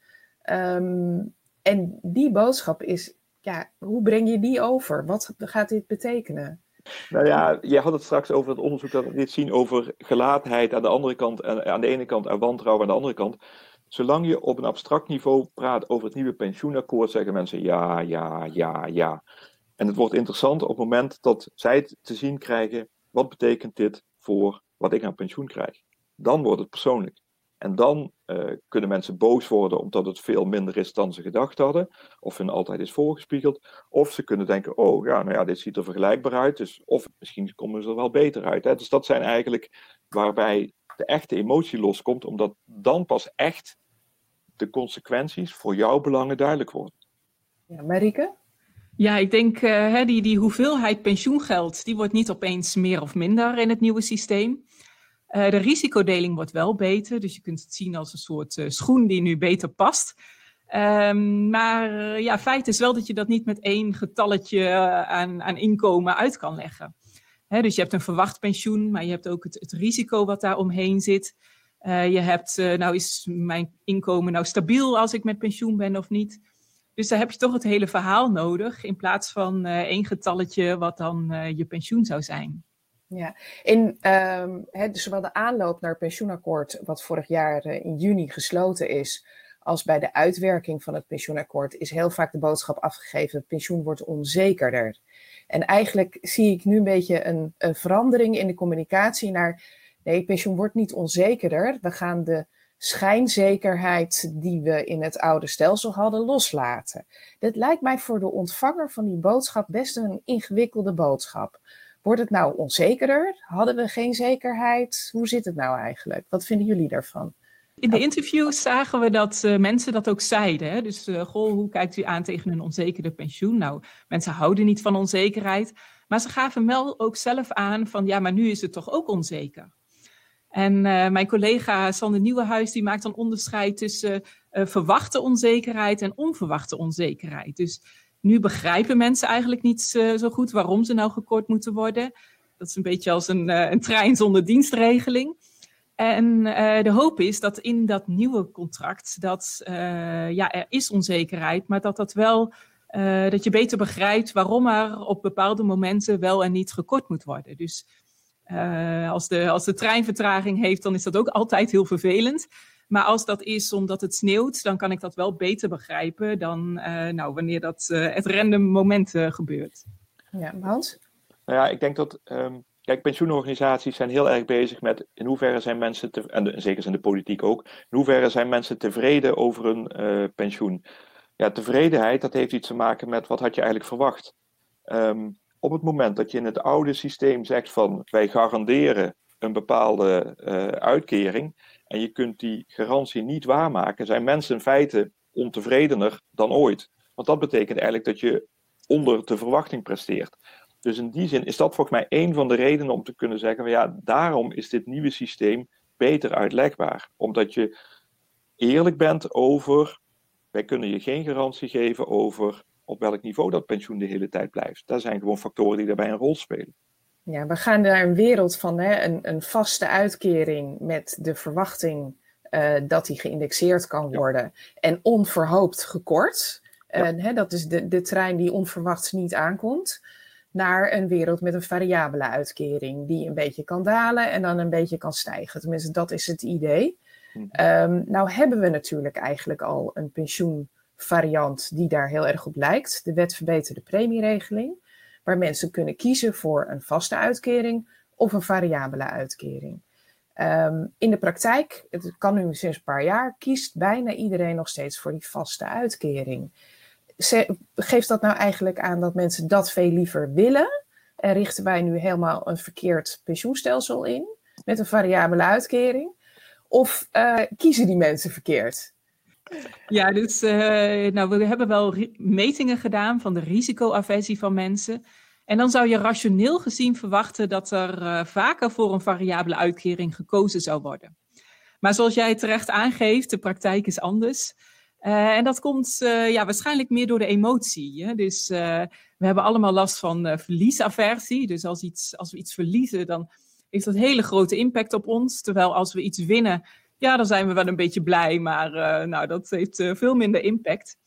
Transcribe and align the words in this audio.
Um, 0.50 1.36
en 1.62 2.00
die 2.02 2.32
boodschap 2.32 2.84
is, 2.84 3.14
ja, 3.40 3.70
hoe 3.78 4.02
breng 4.02 4.30
je 4.30 4.40
die 4.40 4.62
over? 4.62 5.06
Wat 5.06 5.34
gaat 5.38 5.70
dit 5.70 5.88
betekenen? 5.88 6.62
Nou 7.10 7.26
ja, 7.26 7.58
jij 7.62 7.82
had 7.82 7.94
het 7.94 8.04
straks 8.04 8.32
over 8.32 8.50
het 8.50 8.60
onderzoek 8.60 8.92
dat 8.92 9.06
we 9.06 9.14
dit 9.14 9.32
zien 9.32 9.52
over 9.52 9.94
gelaatheid 9.98 10.74
aan 10.74 10.82
de 10.82 10.88
andere 10.88 11.16
kant 11.16 11.44
aan 11.44 11.82
de 11.82 11.88
ene 11.88 12.06
kant 12.06 12.26
en 12.26 12.40
wantrouwen 12.40 12.82
aan 12.82 12.88
de 12.88 12.94
andere 12.94 13.14
kant. 13.14 13.36
Zolang 13.94 14.28
je 14.28 14.42
op 14.42 14.58
een 14.58 14.66
abstract 14.66 15.08
niveau 15.08 15.48
praat 15.54 15.90
over 15.90 16.06
het 16.06 16.16
nieuwe 16.16 16.34
pensioenakkoord, 16.34 17.12
zeggen 17.12 17.34
mensen 17.34 17.62
ja, 17.62 18.00
ja, 18.00 18.46
ja, 18.46 18.86
ja. 18.86 19.24
En 19.76 19.88
het 19.88 19.96
wordt 19.96 20.14
interessant 20.14 20.62
op 20.62 20.68
het 20.68 20.78
moment 20.78 21.22
dat 21.22 21.52
zij 21.56 21.90
te 22.02 22.16
zien 22.16 22.38
krijgen, 22.38 22.90
wat 23.10 23.30
betekent 23.30 23.76
dit 23.76 24.04
voor 24.20 24.62
wat 24.78 24.94
ik 24.94 25.04
aan 25.04 25.16
pensioen 25.16 25.48
krijg? 25.48 25.82
Dan 26.16 26.44
wordt 26.44 26.60
het 26.60 26.70
persoonlijk. 26.70 27.20
En 27.58 27.76
dan 27.76 28.12
uh, 28.26 28.52
kunnen 28.68 28.90
mensen 28.90 29.18
boos 29.18 29.48
worden 29.48 29.80
omdat 29.80 30.06
het 30.06 30.20
veel 30.20 30.46
minder 30.46 30.78
is 30.78 30.94
dan 30.94 31.14
ze 31.14 31.22
gedacht 31.22 31.58
hadden, 31.58 31.88
of 32.20 32.38
hun 32.38 32.50
altijd 32.50 32.80
is 32.80 32.92
voorgespiegeld. 32.92 33.68
Of 33.90 34.12
ze 34.12 34.24
kunnen 34.24 34.46
denken, 34.46 34.78
oh 34.78 35.06
ja, 35.06 35.24
nou 35.24 35.36
ja, 35.36 35.44
dit 35.44 35.60
ziet 35.60 35.78
er 35.78 35.84
vergelijkbaar 35.84 36.34
uit, 36.34 36.58
dus, 36.58 36.82
of 36.86 37.08
misschien 37.20 37.56
komen 37.56 37.84
ze 37.84 37.90
er 37.90 37.96
wel 37.96 38.10
beter 38.10 38.44
uit. 38.44 38.64
Hè? 38.64 38.76
Dus 38.76 38.90
dat 38.90 39.06
zijn 39.06 39.22
eigenlijk 39.22 39.70
waarbij 40.08 40.74
de 41.02 41.08
echte 41.14 41.36
emotie 41.36 41.80
loskomt, 41.80 42.26
omdat 42.26 42.56
dan 42.66 43.06
pas 43.06 43.32
echt 43.36 43.78
de 44.56 44.70
consequenties 44.70 45.54
voor 45.54 45.76
jouw 45.76 46.00
belangen 46.00 46.38
duidelijk 46.38 46.72
worden. 46.72 46.94
Ja, 47.66 47.82
Marike? 47.82 48.36
Ja, 48.96 49.18
ik 49.18 49.32
denk 49.32 49.62
uh, 49.62 50.06
die, 50.06 50.22
die 50.22 50.38
hoeveelheid 50.38 51.02
pensioengeld, 51.02 51.86
die 51.86 51.96
wordt 51.96 52.14
niet 52.14 52.30
opeens 52.30 52.76
meer 52.76 53.02
of 53.02 53.16
minder 53.16 53.58
in 53.58 53.70
het 53.70 53.80
nieuwe 53.80 54.02
systeem. 54.02 54.64
Uh, 55.30 55.50
de 55.50 55.58
risicodeling 55.58 56.36
wordt 56.36 56.52
wel 56.52 56.76
beter, 56.76 57.20
dus 57.20 57.36
je 57.36 57.42
kunt 57.42 57.62
het 57.62 57.74
zien 57.74 57.96
als 57.96 58.14
een 58.14 58.20
soort 58.20 58.58
uh, 58.58 58.70
schoen 58.70 59.08
die 59.08 59.22
nu 59.22 59.38
beter 59.38 59.70
past. 59.70 60.14
Um, 60.76 61.50
maar 61.50 62.22
ja, 62.22 62.40
feit 62.40 62.68
is 62.68 62.80
wel 62.80 62.94
dat 62.94 63.08
je 63.08 63.14
dat 63.14 63.28
niet 63.28 63.46
met 63.46 63.60
één 63.60 63.94
getalletje 63.94 64.70
aan, 65.08 65.42
aan 65.42 65.58
inkomen 65.58 66.16
uit 66.16 66.38
kan 66.38 66.56
leggen. 66.56 66.96
Dus 67.60 67.76
je 67.76 67.82
hebt 67.82 67.94
een 67.94 68.02
verwacht 68.02 68.40
pensioen, 68.40 68.92
maar 68.92 69.04
je 69.04 69.12
hebt 69.12 69.28
ook 69.28 69.44
het, 69.44 69.72
risico 69.72 70.26
wat 70.26 70.42
daar 70.42 70.58
omheen 70.58 71.02
zit. 71.02 71.36
Uh, 71.82 72.12
je 72.12 72.20
hebt, 72.20 72.58
nou 72.58 72.96
is 72.96 73.28
mijn 73.30 73.74
inkomen 73.84 74.34
nou 74.34 74.46
stabiel 74.46 75.00
als 75.00 75.14
ik 75.14 75.24
met 75.24 75.38
pensioen 75.38 75.78
ben 75.78 75.96
of 75.96 76.10
niet? 76.10 76.40
Dus 76.94 77.08
daar 77.08 77.20
heb 77.20 77.32
je 77.32 77.38
toch 77.38 77.54
het 77.54 77.64
hele 77.64 77.88
verhaal 77.88 78.32
nodig, 78.32 78.84
in 78.84 78.96
plaats 78.96 79.32
van 79.32 79.66
één 79.66 80.06
getalletje 80.06 80.78
wat 80.78 80.98
dan 80.98 81.54
je 81.56 81.66
pensioen 81.66 82.06
zou 82.06 82.22
zijn. 82.22 82.64
Ja, 83.08 83.36
in 83.64 83.98
um, 84.10 84.68
dus 84.92 85.04
zowel 85.04 85.22
de 85.22 85.34
aanloop 85.34 85.82
naar 85.82 85.90
het 85.90 86.00
pensioenakkoord, 86.00 86.80
wat 86.86 87.04
vorig 87.04 87.28
jaar 87.28 87.66
in 87.66 87.98
juni 87.98 88.30
gesloten 88.30 88.90
is, 88.90 89.26
als 89.64 89.84
bij 89.84 90.00
de 90.00 90.14
uitwerking 90.14 90.84
van 90.84 90.94
het 90.94 91.08
pensioenakkoord, 91.08 91.74
is 91.74 91.92
heel 91.92 92.10
vaak 92.10 92.32
de 92.32 92.38
boodschap 92.38 92.78
afgegeven: 92.78 93.46
pensioen 93.48 93.84
wordt 93.84 94.04
onzekerder. 94.04 94.98
En 95.48 95.66
eigenlijk 95.66 96.18
zie 96.22 96.52
ik 96.52 96.66
nu 96.66 96.78
een 96.78 96.84
beetje 96.84 97.26
een, 97.26 97.54
verandering 97.76 98.38
in 98.38 98.48
de 98.48 98.54
communicatie 98.54 99.32
naar: 99.32 99.64
nee, 100.04 100.26
pensioen 100.26 100.56
wordt 100.56 100.76
niet 100.76 100.94
onzekerder. 100.94 101.78
We 101.82 101.92
gaan 101.92 102.24
de 102.24 102.46
schijnzekerheid 102.78 104.32
die 104.34 104.62
we 104.62 104.84
in 104.84 105.04
het 105.04 105.20
oude 105.20 105.48
stelsel 105.48 105.94
hadden 105.94 106.20
loslaten. 106.20 107.06
Dit 107.40 107.56
lijkt 107.56 107.82
mij 107.82 107.98
voor 107.98 108.20
de 108.20 108.32
ontvanger 108.32 108.90
van 108.92 109.06
die 109.06 109.18
boodschap 109.18 109.66
best 109.70 109.98
een 109.98 110.22
ingewikkelde 110.26 110.94
boodschap. 110.94 111.60
Wordt 112.02 112.22
het 112.22 112.30
nou 112.30 112.58
onzekerder? 112.58 113.36
Hadden 113.40 113.76
we 113.76 113.88
geen 113.88 114.14
zekerheid? 114.14 115.10
Hoe 115.12 115.28
zit 115.28 115.46
het 115.46 115.56
nou 115.56 115.80
eigenlijk? 115.80 116.26
Wat 116.30 116.46
vinden 116.46 116.68
jullie 116.68 116.88
daarvan? 116.88 117.34
In 117.82 117.90
de 117.90 118.00
interviews 118.00 118.62
zagen 118.62 119.00
we 119.00 119.10
dat 119.10 119.42
uh, 119.46 119.58
mensen 119.58 119.94
dat 119.94 120.10
ook 120.10 120.22
zeiden. 120.22 120.72
Hè? 120.72 120.82
Dus 120.82 121.08
uh, 121.08 121.22
goh, 121.22 121.52
hoe 121.52 121.70
kijkt 121.70 121.98
u 121.98 122.04
aan 122.04 122.24
tegen 122.24 122.52
een 122.52 122.60
onzekerde 122.60 123.12
pensioen? 123.12 123.58
Nou, 123.58 123.84
mensen 124.08 124.34
houden 124.34 124.66
niet 124.66 124.82
van 124.82 124.96
onzekerheid. 124.96 125.74
Maar 126.08 126.20
ze 126.20 126.30
gaven 126.30 126.66
wel 126.66 127.00
ook 127.00 127.16
zelf 127.16 127.52
aan 127.52 127.88
van 127.88 128.06
ja, 128.06 128.20
maar 128.20 128.34
nu 128.34 128.50
is 128.50 128.62
het 128.62 128.74
toch 128.74 128.92
ook 128.92 129.08
onzeker. 129.08 129.72
En 130.50 130.74
uh, 130.74 131.10
mijn 131.10 131.28
collega 131.28 131.92
Sander 131.92 132.20
Nieuwenhuis 132.20 132.72
die 132.72 132.84
maakt 132.84 133.04
dan 133.04 133.16
onderscheid 133.16 133.78
tussen 133.78 134.22
verwachte 134.52 135.22
onzekerheid 135.22 136.02
en 136.02 136.18
onverwachte 136.18 136.78
onzekerheid. 136.78 137.56
Dus 137.56 137.82
nu 138.20 138.40
begrijpen 138.40 138.98
mensen 138.98 139.28
eigenlijk 139.28 139.62
niet 139.62 139.82
zo 139.82 140.30
goed 140.30 140.52
waarom 140.52 140.84
ze 140.84 140.94
nou 140.94 141.12
gekort 141.12 141.48
moeten 141.48 141.74
worden. 141.74 142.12
Dat 142.58 142.68
is 142.68 142.76
een 142.76 142.82
beetje 142.82 143.12
als 143.12 143.28
een, 143.28 143.50
een 143.50 143.80
trein 143.80 144.16
zonder 144.16 144.46
dienstregeling. 144.46 145.36
En 146.02 146.46
uh, 146.46 146.82
de 146.84 146.92
hoop 146.92 147.20
is 147.20 147.40
dat 147.40 147.58
in 147.58 147.86
dat 147.86 148.08
nieuwe 148.08 148.52
contract, 148.52 149.22
dat 149.22 149.62
ja, 150.30 150.52
er 150.52 150.66
is 150.70 150.92
onzekerheid, 150.92 151.68
maar 151.68 151.82
dat 151.82 151.96
dat 151.96 152.14
wel, 152.14 152.54
dat 153.30 153.44
je 153.44 153.50
beter 153.50 153.78
begrijpt 153.78 154.32
waarom 154.32 154.68
er 154.68 155.00
op 155.00 155.22
bepaalde 155.22 155.64
momenten 155.64 156.20
wel 156.20 156.44
en 156.44 156.52
niet 156.52 156.74
gekort 156.74 157.10
moet 157.10 157.24
worden. 157.24 157.58
Dus 157.58 157.88
als, 159.10 159.28
de, 159.28 159.50
als 159.50 159.66
de 159.66 159.74
trein 159.74 160.04
vertraging 160.04 160.60
heeft, 160.60 160.84
dan 160.84 160.94
is 160.94 161.04
dat 161.04 161.18
ook 161.18 161.28
altijd 161.28 161.72
heel 161.72 161.86
vervelend. 161.86 162.48
Maar 162.88 163.04
als 163.04 163.26
dat 163.26 163.44
is 163.44 163.74
omdat 163.74 164.02
het 164.02 164.16
sneeuwt, 164.16 164.64
dan 164.64 164.78
kan 164.78 164.92
ik 164.92 165.00
dat 165.00 165.16
wel 165.16 165.36
beter 165.36 165.70
begrijpen 165.70 166.40
dan 166.40 166.78
uh, 166.78 167.08
nou, 167.08 167.34
wanneer 167.34 167.60
dat 167.60 167.90
uh, 167.92 168.14
het 168.14 168.26
random 168.26 168.62
moment 168.62 169.14
uh, 169.14 169.32
gebeurt. 169.32 169.86
Ja, 170.32 170.54
Hans? 170.62 171.00
Nou 171.46 171.60
ja, 171.60 171.68
ik 171.70 171.80
denk 171.80 171.96
dat. 171.96 172.20
Um, 172.26 172.64
pensioenorganisaties 173.00 173.96
zijn 173.96 174.10
heel 174.10 174.30
erg 174.30 174.46
bezig 174.46 174.82
met 174.82 175.08
in 175.14 175.26
hoeverre 175.26 175.60
zijn 175.60 175.78
mensen, 175.78 176.12
en, 176.12 176.62
zeker 176.62 176.86
in 176.86 176.92
de 176.92 177.00
politiek 177.00 177.44
ook, 177.44 177.66
in 177.66 177.98
hoeverre 177.98 178.30
zijn 178.30 178.50
mensen 178.50 178.78
tevreden 178.78 179.38
over 179.38 179.66
hun 179.66 179.92
pensioen. 180.36 180.86
Ja, 181.36 181.52
tevredenheid, 181.52 182.22
dat 182.22 182.34
heeft 182.34 182.54
iets 182.54 182.68
te 182.68 182.74
maken 182.74 183.10
met 183.10 183.28
wat 183.28 183.40
had 183.40 183.56
je 183.56 183.62
eigenlijk 183.62 183.90
verwacht. 183.90 184.34
Um, 184.86 185.40
op 185.60 185.72
het 185.72 185.82
moment 185.82 186.16
dat 186.16 186.32
je 186.32 186.38
in 186.38 186.46
het 186.46 186.60
oude 186.60 186.94
systeem 186.94 187.46
zegt 187.46 187.72
van 187.72 188.02
wij 188.06 188.28
garanderen 188.28 189.16
een 189.40 189.54
bepaalde 189.54 190.36
uitkering 190.80 191.56
en 191.88 192.00
je 192.00 192.08
kunt 192.08 192.40
die 192.40 192.64
garantie 192.68 193.24
niet 193.24 193.46
waarmaken, 193.46 194.06
zijn 194.06 194.24
mensen 194.24 194.56
in 194.56 194.62
feite 194.62 195.12
ontevredener 195.32 196.22
dan 196.32 196.52
ooit. 196.52 196.90
Want 197.14 197.28
dat 197.28 197.40
betekent 197.40 197.80
eigenlijk 197.80 198.06
dat 198.06 198.20
je 198.20 198.48
onder 198.88 199.26
de 199.26 199.38
verwachting 199.38 199.84
presteert. 199.84 200.38
Dus 200.82 200.98
in 200.98 201.10
die 201.10 201.28
zin 201.28 201.46
is 201.46 201.58
dat 201.58 201.76
volgens 201.76 201.98
mij 201.98 202.06
een 202.20 202.34
van 202.34 202.48
de 202.48 202.56
redenen 202.56 202.94
om 202.94 203.04
te 203.04 203.16
kunnen 203.16 203.40
zeggen: 203.40 203.70
ja, 203.70 203.96
daarom 204.04 204.52
is 204.52 204.70
dit 204.70 204.86
nieuwe 204.86 205.10
systeem 205.10 205.68
beter 205.98 206.36
uitlegbaar. 206.36 207.10
Omdat 207.16 207.54
je 207.54 207.78
eerlijk 208.56 208.98
bent 208.98 209.34
over, 209.34 210.00
wij 210.52 210.64
kunnen 210.64 210.90
je 210.90 211.00
geen 211.00 211.24
garantie 211.24 211.70
geven 211.70 212.08
over 212.08 212.64
op 212.86 213.00
welk 213.00 213.22
niveau 213.22 213.50
dat 213.50 213.66
pensioen 213.66 213.98
de 213.98 214.06
hele 214.06 214.30
tijd 214.30 214.52
blijft. 214.52 214.84
Dat 214.86 215.02
zijn 215.02 215.20
gewoon 215.20 215.38
factoren 215.38 215.78
die 215.78 215.86
daarbij 215.86 216.10
een 216.10 216.18
rol 216.18 216.36
spelen. 216.36 216.74
Ja, 217.24 217.46
we 217.46 217.56
gaan 217.56 217.82
naar 217.82 218.04
een 218.04 218.16
wereld 218.16 218.58
van 218.58 218.80
hè, 218.80 219.04
een, 219.04 219.20
een 219.22 219.42
vaste 219.42 219.88
uitkering 219.88 220.80
met 220.80 221.18
de 221.22 221.36
verwachting 221.36 222.16
uh, 222.50 222.74
dat 222.84 223.06
die 223.06 223.20
geïndexeerd 223.20 223.88
kan 223.88 224.16
worden 224.16 224.54
en 224.80 225.00
onverhoopt 225.02 225.84
gekort. 225.84 226.62
Ja. 226.88 227.16
Hè, 227.16 227.34
dat 227.34 227.52
is 227.52 227.68
de, 227.68 227.88
de 227.88 228.02
trein 228.02 228.38
die 228.38 228.52
onverwachts 228.52 229.12
niet 229.12 229.36
aankomt. 229.36 230.02
Naar 230.52 230.94
een 230.94 231.08
wereld 231.08 231.42
met 231.42 231.54
een 231.54 231.62
variabele 231.62 232.30
uitkering 232.30 233.08
die 233.08 233.28
een 233.28 233.34
beetje 233.34 233.64
kan 233.64 233.84
dalen 233.84 234.32
en 234.32 234.42
dan 234.42 234.58
een 234.58 234.70
beetje 234.70 234.98
kan 234.98 235.14
stijgen. 235.14 235.62
Tenminste, 235.62 235.92
dat 235.92 236.12
is 236.12 236.28
het 236.28 236.42
idee. 236.42 236.98
Hm. 237.34 237.40
Um, 237.40 238.04
nou 238.06 238.32
hebben 238.32 238.60
we 238.60 238.70
natuurlijk 238.70 239.18
eigenlijk 239.18 239.62
al 239.62 239.92
een 239.94 240.12
pensioenvariant 240.12 241.76
die 241.76 241.88
daar 241.88 242.10
heel 242.10 242.28
erg 242.28 242.46
op 242.46 242.56
lijkt. 242.56 243.06
De 243.06 243.14
wet 243.14 243.36
verbeterde 243.36 243.82
premieregeling 243.82 244.74
waar 245.24 245.38
mensen 245.38 245.72
kunnen 245.72 245.96
kiezen 245.96 246.34
voor 246.34 246.68
een 246.70 246.82
vaste 246.82 247.16
uitkering 247.16 247.90
of 248.16 248.34
een 248.34 248.42
variabele 248.42 249.04
uitkering. 249.04 249.82
Um, 250.36 250.94
in 250.98 251.10
de 251.10 251.18
praktijk, 251.18 251.86
het 251.90 252.18
kan 252.18 252.34
nu 252.34 252.54
sinds 252.54 252.78
een 252.78 252.84
paar 252.84 253.04
jaar, 253.04 253.36
kiest 253.38 253.78
bijna 253.78 254.14
iedereen 254.14 254.56
nog 254.56 254.70
steeds 254.70 255.00
voor 255.00 255.12
die 255.12 255.28
vaste 255.28 255.66
uitkering. 255.66 256.52
Geeft 257.76 258.08
dat 258.08 258.22
nou 258.22 258.36
eigenlijk 258.36 258.80
aan 258.80 259.00
dat 259.00 259.14
mensen 259.14 259.48
dat 259.48 259.72
veel 259.72 259.92
liever 259.92 260.34
willen? 260.34 260.84
En 261.16 261.34
richten 261.34 261.64
wij 261.64 261.82
nu 261.82 261.98
helemaal 261.98 262.48
een 262.48 262.58
verkeerd 262.58 263.22
pensioenstelsel 263.24 264.04
in 264.04 264.38
met 264.66 264.80
een 264.80 264.86
variabele 264.86 265.44
uitkering? 265.44 266.20
Of 266.68 267.08
uh, 267.12 267.40
kiezen 267.58 267.86
die 267.86 267.98
mensen 267.98 268.32
verkeerd? 268.32 268.94
Ja, 269.88 270.12
dus 270.12 270.44
uh, 270.44 270.52
nou, 271.12 271.30
we 271.30 271.46
hebben 271.46 271.68
wel 271.68 271.96
metingen 272.18 272.78
gedaan 272.78 273.20
van 273.22 273.34
de 273.34 273.40
risicoaversie 273.40 274.40
van 274.40 274.54
mensen. 274.54 275.04
En 275.46 275.58
dan 275.58 275.70
zou 275.70 275.88
je 275.88 275.98
rationeel 275.98 276.60
gezien 276.60 276.96
verwachten 276.96 277.50
dat 277.50 277.72
er 277.72 278.02
uh, 278.02 278.26
vaker 278.26 278.72
voor 278.72 278.94
een 278.94 279.02
variabele 279.02 279.56
uitkering 279.56 280.16
gekozen 280.16 280.62
zou 280.62 280.82
worden. 280.82 281.18
Maar 281.80 281.94
zoals 281.94 282.14
jij 282.14 282.36
terecht 282.36 282.70
aangeeft, 282.70 283.30
de 283.30 283.38
praktijk 283.38 283.88
is 283.88 284.00
anders. 284.00 284.54
Uh, 285.02 285.38
en 285.38 285.44
dat 285.44 285.60
komt 285.60 286.00
uh, 286.04 286.32
ja, 286.32 286.46
waarschijnlijk 286.46 286.90
meer 286.90 287.08
door 287.08 287.20
de 287.20 287.26
emotie. 287.26 288.06
Hè? 288.06 288.16
Dus 288.16 288.48
we 288.48 288.88
hebben 289.18 289.44
allemaal 289.44 289.72
last 289.72 290.00
van 290.00 290.40
verliesaversie. 290.40 291.48
Dus 291.48 291.66
als, 291.66 291.82
iets, 291.82 292.18
als 292.18 292.32
we 292.32 292.38
iets 292.38 292.54
verliezen, 292.54 293.06
dan 293.06 293.30
heeft 293.70 293.86
dat 293.86 293.96
hele 293.96 294.24
grote 294.24 294.58
impact 294.58 294.94
op 294.94 295.08
ons. 295.08 295.42
Terwijl 295.42 295.76
als 295.76 295.94
we 295.94 296.02
iets 296.02 296.26
winnen, 296.26 296.68
ja, 296.98 297.18
dan 297.18 297.26
zijn 297.26 297.48
we 297.48 297.54
wel 297.54 297.68
een 297.68 297.76
beetje 297.76 298.04
blij, 298.04 298.40
maar 298.40 298.72
nou, 299.08 299.28
dat 299.28 299.50
heeft 299.50 299.76
veel 299.76 300.14
minder 300.14 300.44
impact. 300.44 300.98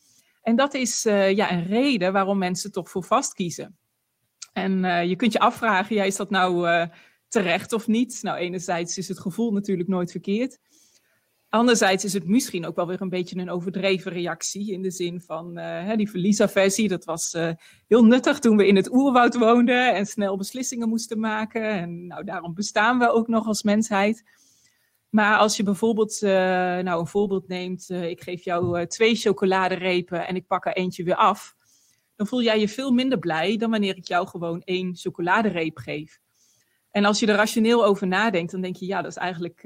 En 0.41 0.55
dat 0.55 0.73
is 0.73 1.03
ja, 1.03 1.51
een 1.51 1.65
reden 1.65 2.13
waarom 2.13 2.37
mensen 2.37 2.71
toch 2.71 2.89
voor 2.89 3.03
vast 3.03 3.33
kiezen. 3.33 3.77
En 4.53 5.07
je 5.07 5.15
kunt 5.15 5.33
je 5.33 5.39
afvragen, 5.39 5.95
ja, 5.95 6.03
is 6.03 6.15
dat 6.15 6.29
nou 6.29 6.87
terecht 7.27 7.73
of 7.73 7.87
niet? 7.87 8.19
Nou, 8.21 8.37
enerzijds 8.37 8.97
is 8.97 9.07
het 9.07 9.19
gevoel 9.19 9.51
natuurlijk 9.51 9.89
nooit 9.89 10.11
verkeerd. 10.11 10.59
Anderzijds 11.55 12.03
is 12.03 12.13
het 12.13 12.27
misschien 12.27 12.65
ook 12.65 12.75
wel 12.75 12.87
weer 12.87 13.01
een 13.01 13.09
beetje 13.09 13.39
een 13.39 13.49
overdreven 13.49 14.11
reactie. 14.11 14.71
In 14.71 14.81
de 14.81 14.91
zin 14.91 15.21
van 15.21 15.59
uh, 15.59 15.95
die 15.95 16.09
verliesaversie. 16.09 16.87
Dat 16.87 17.05
was 17.05 17.33
uh, 17.33 17.49
heel 17.87 18.05
nuttig 18.05 18.39
toen 18.39 18.57
we 18.57 18.67
in 18.67 18.75
het 18.75 18.93
oerwoud 18.93 19.35
woonden 19.35 19.95
en 19.95 20.05
snel 20.05 20.37
beslissingen 20.37 20.89
moesten 20.89 21.19
maken. 21.19 21.63
En 21.63 22.07
nou, 22.07 22.23
daarom 22.23 22.53
bestaan 22.53 22.99
we 22.99 23.09
ook 23.09 23.27
nog 23.27 23.47
als 23.47 23.63
mensheid. 23.63 24.23
Maar 25.09 25.37
als 25.37 25.57
je 25.57 25.63
bijvoorbeeld 25.63 26.21
uh, 26.21 26.29
nou, 26.79 26.99
een 26.99 27.07
voorbeeld 27.07 27.47
neemt. 27.47 27.89
ik 27.89 28.21
geef 28.21 28.43
jou 28.43 28.87
twee 28.87 29.15
chocoladerepen 29.15 30.27
en 30.27 30.35
ik 30.35 30.47
pak 30.47 30.65
er 30.65 30.75
eentje 30.75 31.03
weer 31.03 31.15
af. 31.15 31.55
Dan 32.15 32.27
voel 32.27 32.41
jij 32.41 32.59
je 32.59 32.69
veel 32.69 32.91
minder 32.91 33.19
blij 33.19 33.57
dan 33.57 33.71
wanneer 33.71 33.97
ik 33.97 34.07
jou 34.07 34.27
gewoon 34.27 34.61
één 34.61 34.95
chocoladereep 34.95 35.77
geef. 35.77 36.19
En 36.91 37.05
als 37.05 37.19
je 37.19 37.27
er 37.27 37.35
rationeel 37.35 37.85
over 37.85 38.07
nadenkt, 38.07 38.51
dan 38.51 38.61
denk 38.61 38.75
je, 38.75 38.85
ja, 38.85 39.01
dat 39.01 39.11
is 39.11 39.17
eigenlijk 39.17 39.63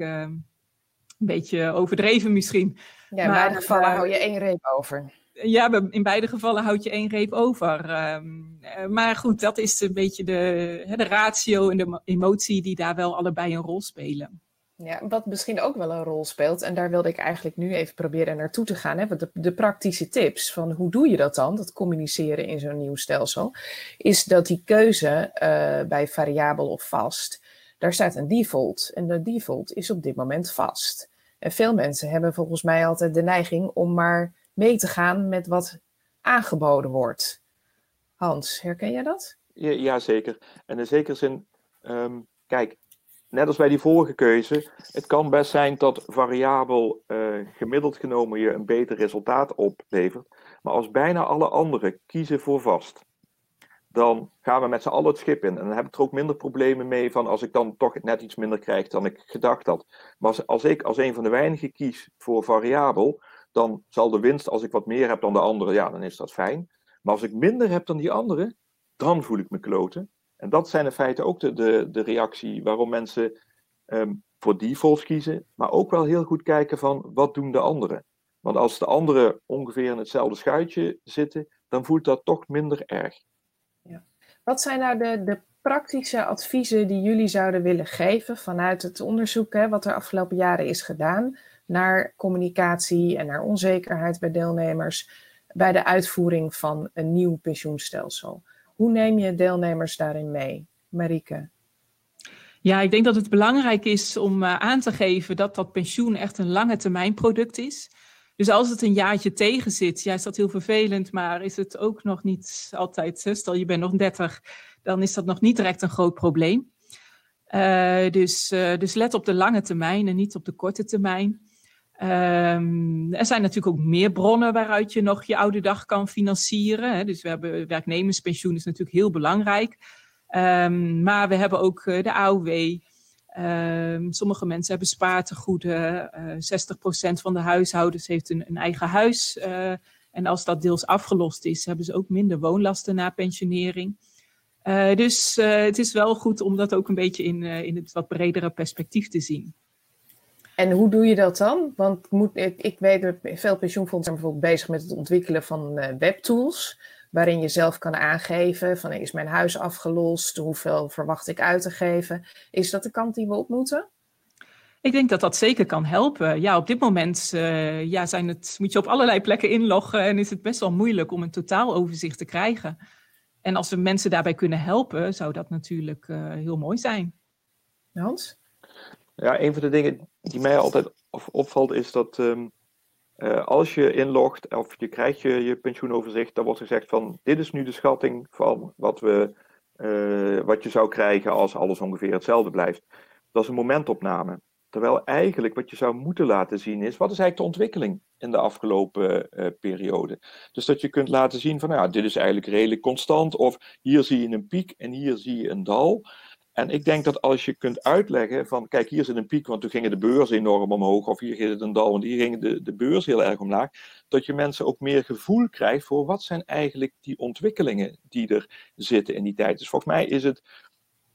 een 1.20 1.26
beetje 1.26 1.72
overdreven 1.72 2.32
misschien. 2.32 2.76
Ja, 3.10 3.24
in 3.24 3.30
beide 3.30 3.54
gevallen 3.54 3.88
uh, 3.88 3.94
hou 3.94 4.08
je 4.08 4.18
één 4.18 4.38
reep 4.38 4.66
over. 4.76 5.12
Ja, 5.32 5.88
in 5.90 6.02
beide 6.02 6.26
gevallen 6.28 6.64
houd 6.64 6.82
je 6.82 6.90
één 6.90 7.08
reep 7.08 7.32
over. 7.32 7.84
Uh, 7.88 8.86
maar 8.88 9.16
goed, 9.16 9.40
dat 9.40 9.58
is 9.58 9.80
een 9.80 9.92
beetje 9.92 10.24
de, 10.24 10.94
de 10.96 11.04
ratio 11.04 11.68
en 11.68 11.76
de 11.76 12.00
emotie 12.04 12.62
die 12.62 12.74
daar 12.74 12.94
wel 12.94 13.16
allebei 13.16 13.54
een 13.54 13.62
rol 13.62 13.80
spelen. 13.80 14.40
Ja, 14.84 15.06
wat 15.08 15.26
misschien 15.26 15.60
ook 15.60 15.76
wel 15.76 15.92
een 15.92 16.04
rol 16.04 16.24
speelt, 16.24 16.62
en 16.62 16.74
daar 16.74 16.90
wilde 16.90 17.08
ik 17.08 17.16
eigenlijk 17.16 17.56
nu 17.56 17.74
even 17.74 17.94
proberen 17.94 18.36
naartoe 18.36 18.64
te 18.64 18.74
gaan. 18.74 18.98
Hè, 18.98 19.06
want 19.06 19.20
de, 19.20 19.30
de 19.32 19.52
praktische 19.52 20.08
tips 20.08 20.52
van 20.52 20.72
hoe 20.72 20.90
doe 20.90 21.08
je 21.08 21.16
dat 21.16 21.34
dan, 21.34 21.56
dat 21.56 21.72
communiceren 21.72 22.46
in 22.46 22.60
zo'n 22.60 22.76
nieuw 22.76 22.94
stelsel, 22.94 23.54
is 23.96 24.24
dat 24.24 24.46
die 24.46 24.62
keuze 24.64 25.30
uh, 25.34 25.88
bij 25.88 26.08
variabel 26.08 26.68
of 26.68 26.88
vast, 26.88 27.42
daar 27.78 27.92
staat 27.92 28.16
een 28.16 28.28
default. 28.28 28.90
En 28.94 29.06
de 29.06 29.22
default 29.22 29.72
is 29.72 29.90
op 29.90 30.02
dit 30.02 30.16
moment 30.16 30.52
vast. 30.52 31.09
En 31.40 31.52
veel 31.52 31.74
mensen 31.74 32.10
hebben 32.10 32.34
volgens 32.34 32.62
mij 32.62 32.86
altijd 32.86 33.14
de 33.14 33.22
neiging 33.22 33.70
om 33.74 33.94
maar 33.94 34.34
mee 34.52 34.76
te 34.76 34.86
gaan 34.86 35.28
met 35.28 35.46
wat 35.46 35.78
aangeboden 36.20 36.90
wordt. 36.90 37.42
Hans, 38.14 38.60
herken 38.62 38.92
jij 38.92 39.02
dat? 39.02 39.36
Ja, 39.52 39.70
ja 39.70 39.98
zeker. 39.98 40.38
En 40.66 40.78
in 40.78 40.86
zekere 40.86 41.16
zin, 41.16 41.46
um, 41.82 42.26
kijk, 42.46 42.76
net 43.28 43.46
als 43.46 43.56
bij 43.56 43.68
die 43.68 43.78
vorige 43.78 44.12
keuze, 44.12 44.70
het 44.76 45.06
kan 45.06 45.30
best 45.30 45.50
zijn 45.50 45.74
dat 45.76 46.04
variabel 46.06 47.02
uh, 47.06 47.46
gemiddeld 47.52 47.96
genomen 47.96 48.40
je 48.40 48.52
een 48.52 48.66
beter 48.66 48.96
resultaat 48.96 49.54
oplevert. 49.54 50.28
Maar 50.62 50.72
als 50.72 50.90
bijna 50.90 51.24
alle 51.24 51.48
anderen 51.48 52.00
kiezen 52.06 52.40
voor 52.40 52.60
vast, 52.60 53.04
dan 53.92 54.30
gaan 54.40 54.60
we 54.62 54.68
met 54.68 54.82
z'n 54.82 54.88
allen 54.88 55.06
het 55.06 55.18
schip 55.18 55.44
in. 55.44 55.58
En 55.58 55.66
dan 55.66 55.76
heb 55.76 55.86
ik 55.86 55.94
er 55.94 56.00
ook 56.00 56.12
minder 56.12 56.36
problemen 56.36 56.88
mee 56.88 57.12
van 57.12 57.26
als 57.26 57.42
ik 57.42 57.52
dan 57.52 57.76
toch 57.76 58.02
net 58.02 58.22
iets 58.22 58.34
minder 58.34 58.58
krijg 58.58 58.88
dan 58.88 59.04
ik 59.04 59.22
gedacht 59.26 59.66
had. 59.66 59.86
Maar 60.18 60.44
als, 60.46 60.64
ik 60.64 60.82
als 60.82 60.96
een 60.96 61.14
van 61.14 61.22
de 61.22 61.28
weinigen 61.28 61.72
kies 61.72 62.10
voor 62.18 62.44
variabel, 62.44 63.22
dan 63.52 63.84
zal 63.88 64.10
de 64.10 64.20
winst, 64.20 64.48
als 64.48 64.62
ik 64.62 64.72
wat 64.72 64.86
meer 64.86 65.08
heb 65.08 65.20
dan 65.20 65.32
de 65.32 65.40
anderen, 65.40 65.74
ja, 65.74 65.90
dan 65.90 66.02
is 66.02 66.16
dat 66.16 66.32
fijn. 66.32 66.70
Maar 67.02 67.14
als 67.14 67.22
ik 67.22 67.32
minder 67.32 67.70
heb 67.70 67.86
dan 67.86 67.96
die 67.96 68.10
anderen, 68.10 68.56
dan 68.96 69.22
voel 69.22 69.38
ik 69.38 69.50
me 69.50 69.58
kloten. 69.58 70.10
En 70.36 70.48
dat 70.48 70.68
zijn 70.68 70.84
in 70.84 70.92
feite 70.92 71.24
ook 71.24 71.40
de, 71.40 71.52
de, 71.52 71.88
de 71.90 72.02
reactie 72.02 72.62
waarom 72.62 72.88
mensen 72.88 73.40
um, 73.86 74.24
voor 74.38 74.58
defaults 74.58 75.04
kiezen, 75.04 75.46
maar 75.54 75.70
ook 75.70 75.90
wel 75.90 76.04
heel 76.04 76.24
goed 76.24 76.42
kijken 76.42 76.78
van 76.78 77.10
wat 77.14 77.34
doen 77.34 77.52
de 77.52 77.58
anderen. 77.58 78.04
Want 78.40 78.56
als 78.56 78.78
de 78.78 78.84
anderen 78.84 79.40
ongeveer 79.46 79.90
in 79.90 79.98
hetzelfde 79.98 80.34
schuitje 80.34 80.98
zitten, 81.04 81.48
dan 81.68 81.84
voelt 81.84 82.04
dat 82.04 82.24
toch 82.24 82.48
minder 82.48 82.82
erg. 82.86 83.22
Wat 84.44 84.60
zijn 84.60 84.78
nou 84.78 84.98
de, 84.98 85.24
de 85.24 85.40
praktische 85.60 86.24
adviezen 86.24 86.86
die 86.86 87.00
jullie 87.00 87.28
zouden 87.28 87.62
willen 87.62 87.86
geven 87.86 88.36
vanuit 88.36 88.82
het 88.82 89.00
onderzoek 89.00 89.52
hè, 89.52 89.68
wat 89.68 89.84
er 89.84 89.94
afgelopen 89.94 90.36
jaren 90.36 90.66
is 90.66 90.82
gedaan 90.82 91.38
naar 91.66 92.14
communicatie 92.16 93.18
en 93.18 93.26
naar 93.26 93.42
onzekerheid 93.42 94.18
bij 94.18 94.30
deelnemers 94.30 95.10
bij 95.46 95.72
de 95.72 95.84
uitvoering 95.84 96.54
van 96.54 96.90
een 96.94 97.12
nieuw 97.12 97.36
pensioenstelsel? 97.36 98.42
Hoe 98.64 98.90
neem 98.90 99.18
je 99.18 99.34
deelnemers 99.34 99.96
daarin 99.96 100.30
mee? 100.30 100.66
Marike. 100.88 101.48
Ja, 102.60 102.80
ik 102.80 102.90
denk 102.90 103.04
dat 103.04 103.14
het 103.14 103.30
belangrijk 103.30 103.84
is 103.84 104.16
om 104.16 104.42
uh, 104.42 104.56
aan 104.56 104.80
te 104.80 104.92
geven 104.92 105.36
dat 105.36 105.54
dat 105.54 105.72
pensioen 105.72 106.16
echt 106.16 106.38
een 106.38 106.50
lange 106.50 106.76
termijn 106.76 107.14
product 107.14 107.58
is. 107.58 107.90
Dus 108.40 108.48
als 108.48 108.70
het 108.70 108.82
een 108.82 108.92
jaartje 108.92 109.32
tegen 109.32 109.70
zit, 109.70 110.02
ja, 110.02 110.14
is 110.14 110.22
dat 110.22 110.36
heel 110.36 110.48
vervelend, 110.48 111.12
maar 111.12 111.42
is 111.42 111.56
het 111.56 111.78
ook 111.78 112.02
nog 112.02 112.22
niet 112.22 112.70
altijd, 112.70 113.30
stel 113.32 113.54
je 113.54 113.64
bent 113.64 113.80
nog 113.80 113.96
30, 113.96 114.42
dan 114.82 115.02
is 115.02 115.14
dat 115.14 115.24
nog 115.24 115.40
niet 115.40 115.56
direct 115.56 115.82
een 115.82 115.88
groot 115.88 116.14
probleem. 116.14 116.70
Uh, 117.54 118.10
dus, 118.10 118.52
uh, 118.52 118.76
dus 118.76 118.94
let 118.94 119.14
op 119.14 119.24
de 119.24 119.34
lange 119.34 119.60
termijn 119.60 120.08
en 120.08 120.16
niet 120.16 120.34
op 120.34 120.44
de 120.44 120.52
korte 120.52 120.84
termijn. 120.84 121.40
Um, 122.02 123.14
er 123.14 123.26
zijn 123.26 123.42
natuurlijk 123.42 123.66
ook 123.66 123.84
meer 123.84 124.12
bronnen 124.12 124.52
waaruit 124.52 124.92
je 124.92 125.02
nog 125.02 125.24
je 125.24 125.36
oude 125.36 125.60
dag 125.60 125.84
kan 125.84 126.08
financieren. 126.08 126.96
Hè. 126.96 127.04
Dus 127.04 127.22
we 127.22 127.28
hebben 127.28 127.66
werknemerspensioen 127.66 128.54
is 128.54 128.64
natuurlijk 128.64 128.96
heel 128.96 129.10
belangrijk. 129.10 129.76
Um, 130.36 131.02
maar 131.02 131.28
we 131.28 131.34
hebben 131.34 131.60
ook 131.60 131.84
uh, 131.86 132.02
de 132.02 132.12
AOW. 132.12 132.78
Um, 133.38 134.12
sommige 134.12 134.46
mensen 134.46 134.70
hebben 134.70 134.88
spaartegoeden. 134.88 136.10
Uh, 136.14 136.32
eh, 136.32 137.10
60% 137.10 137.20
van 137.20 137.34
de 137.34 137.40
huishoudens 137.40 138.06
heeft 138.06 138.30
een, 138.30 138.44
een 138.48 138.56
eigen 138.56 138.86
huis. 138.86 139.36
Uh, 139.36 139.72
en 140.10 140.26
als 140.26 140.44
dat 140.44 140.62
deels 140.62 140.86
afgelost 140.86 141.44
is, 141.44 141.64
hebben 141.64 141.84
ze 141.84 141.94
ook 141.94 142.08
minder 142.08 142.38
woonlasten 142.38 142.94
na 142.94 143.10
pensionering. 143.10 143.96
Uh, 144.64 144.94
dus 144.94 145.36
het 145.36 145.78
is 145.78 145.92
wel 145.92 146.14
goed 146.14 146.40
om 146.40 146.56
dat 146.56 146.74
ook 146.74 146.88
een 146.88 146.94
beetje 146.94 147.22
in, 147.22 147.42
in 147.42 147.76
het 147.76 147.92
wat 147.92 148.08
bredere 148.08 148.50
perspectief 148.50 149.08
te 149.08 149.20
zien. 149.20 149.54
En 150.56 150.70
hoe 150.70 150.90
doe 150.90 151.06
je 151.06 151.14
dat 151.14 151.36
dan? 151.36 151.72
Want 151.76 152.10
moet, 152.10 152.30
ik, 152.36 152.62
ik 152.62 152.78
weet 152.78 153.02
dat 153.02 153.14
veel 153.22 153.56
pensioenfondsen 153.56 154.02
zijn 154.02 154.14
bijvoorbeeld 154.14 154.52
bezig 154.52 154.68
met 154.68 154.82
het 154.82 154.92
ontwikkelen 154.92 155.42
van 155.42 155.74
webtools 155.98 156.78
waarin 157.10 157.40
je 157.40 157.48
zelf 157.48 157.78
kan 157.78 157.94
aangeven 157.94 158.78
van 158.78 158.92
is 158.92 159.12
mijn 159.12 159.26
huis 159.26 159.58
afgelost, 159.58 160.36
hoeveel 160.36 160.88
verwacht 160.88 161.28
ik 161.28 161.40
uit 161.40 161.62
te 161.62 161.70
geven. 161.70 162.26
Is 162.50 162.70
dat 162.70 162.82
de 162.82 162.90
kant 162.90 163.14
die 163.14 163.26
we 163.26 163.34
op 163.34 163.48
moeten? 163.48 163.88
Ik 164.80 164.92
denk 164.92 165.08
dat 165.08 165.20
dat 165.20 165.36
zeker 165.36 165.66
kan 165.66 165.84
helpen. 165.84 166.40
Ja, 166.40 166.56
op 166.56 166.66
dit 166.66 166.80
moment 166.80 167.30
uh, 167.34 167.84
ja, 167.84 168.06
zijn 168.06 168.28
het, 168.28 168.54
moet 168.58 168.72
je 168.72 168.78
op 168.78 168.86
allerlei 168.86 169.20
plekken 169.20 169.50
inloggen 169.50 170.00
en 170.00 170.18
is 170.18 170.30
het 170.30 170.42
best 170.42 170.60
wel 170.60 170.72
moeilijk 170.72 171.12
om 171.12 171.22
een 171.22 171.30
totaaloverzicht 171.30 172.18
te 172.18 172.24
krijgen. 172.24 172.78
En 173.40 173.56
als 173.56 173.70
we 173.70 173.76
mensen 173.76 174.10
daarbij 174.10 174.34
kunnen 174.34 174.60
helpen, 174.60 175.14
zou 175.14 175.32
dat 175.32 175.50
natuurlijk 175.50 176.08
uh, 176.08 176.32
heel 176.32 176.56
mooi 176.56 176.78
zijn. 176.78 177.14
Hans? 177.92 178.38
Ja, 179.14 179.40
een 179.40 179.52
van 179.52 179.62
de 179.62 179.68
dingen 179.68 180.08
die 180.20 180.40
mij 180.40 180.58
altijd 180.58 180.90
opvalt 181.30 181.72
is 181.72 181.92
dat 181.92 182.18
um, 182.18 182.50
uh, 183.22 183.44
als 183.46 183.74
je 183.74 183.92
inlogt 183.92 184.54
of 184.54 184.74
je 184.76 184.88
krijgt 184.88 185.20
je, 185.20 185.28
je 185.28 185.56
pensioenoverzicht, 185.56 186.34
dan 186.34 186.44
wordt 186.44 186.60
gezegd 186.60 186.88
van 186.88 187.18
dit 187.22 187.38
is 187.38 187.50
nu 187.50 187.62
de 187.62 187.72
schatting 187.72 188.26
van 188.30 188.72
wat, 188.76 189.00
we, 189.00 189.32
uh, 189.76 190.40
wat 190.44 190.62
je 190.62 190.70
zou 190.70 190.88
krijgen 190.88 191.32
als 191.32 191.56
alles 191.56 191.80
ongeveer 191.80 192.12
hetzelfde 192.12 192.50
blijft. 192.50 192.82
Dat 193.32 193.42
is 193.42 193.48
een 193.48 193.54
momentopname. 193.54 194.40
Terwijl 194.68 195.04
eigenlijk 195.04 195.54
wat 195.54 195.70
je 195.70 195.76
zou 195.76 195.94
moeten 195.94 196.26
laten 196.26 196.58
zien 196.58 196.82
is, 196.82 196.96
wat 196.96 197.10
is 197.10 197.18
eigenlijk 197.18 197.36
de 197.36 197.42
ontwikkeling 197.42 198.00
in 198.18 198.30
de 198.30 198.36
afgelopen 198.36 199.28
uh, 199.30 199.46
periode? 199.60 200.18
Dus 200.52 200.64
dat 200.64 200.80
je 200.80 200.88
kunt 200.88 201.08
laten 201.08 201.40
zien 201.40 201.60
van, 201.60 201.68
nou 201.68 201.90
dit 201.90 202.04
is 202.04 202.16
eigenlijk 202.16 202.46
redelijk 202.46 202.80
constant, 202.80 203.36
of 203.36 203.78
hier 203.80 204.02
zie 204.02 204.20
je 204.20 204.34
een 204.34 204.46
piek 204.46 204.74
en 204.76 204.92
hier 204.92 205.16
zie 205.16 205.36
je 205.36 205.50
een 205.50 205.64
dal. 205.64 206.02
En 206.60 206.70
ik 206.70 206.84
denk 206.84 207.04
dat 207.04 207.20
als 207.20 207.44
je 207.44 207.54
kunt 207.54 207.82
uitleggen 207.82 208.46
van, 208.46 208.68
kijk, 208.68 208.88
hier 208.88 209.04
zit 209.04 209.16
een 209.16 209.26
piek, 209.26 209.46
want 209.46 209.60
toen 209.60 209.70
gingen 209.70 209.90
de 209.90 209.96
beurzen 209.96 210.36
enorm 210.36 210.72
omhoog, 210.72 211.06
of 211.06 211.20
hier 211.20 211.48
het 211.48 211.60
een 211.60 211.72
dal, 211.72 211.90
want 211.90 212.02
hier 212.02 212.22
ging 212.22 212.40
de, 212.40 212.62
de 212.62 212.72
beurs 212.72 213.06
heel 213.06 213.24
erg 213.24 213.38
omlaag, 213.38 213.70
dat 214.08 214.26
je 214.26 214.32
mensen 214.32 214.66
ook 214.66 214.80
meer 214.80 215.04
gevoel 215.04 215.48
krijgt 215.48 215.86
voor 215.86 216.06
wat 216.06 216.22
zijn 216.22 216.44
eigenlijk 216.44 216.92
die 217.00 217.18
ontwikkelingen 217.18 217.98
die 218.08 218.28
er 218.28 218.70
zitten 218.74 219.14
in 219.14 219.24
die 219.24 219.34
tijd. 219.34 219.58
Dus 219.58 219.68
volgens 219.68 219.92
mij 219.92 220.06
is 220.06 220.24
het 220.24 220.42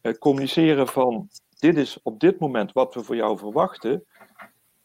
uh, 0.01 0.13
communiceren 0.13 0.87
van, 0.87 1.29
dit 1.59 1.77
is 1.77 1.99
op 2.03 2.19
dit 2.19 2.39
moment 2.39 2.71
wat 2.71 2.93
we 2.93 3.03
voor 3.03 3.15
jou 3.15 3.37
verwachten, 3.37 4.05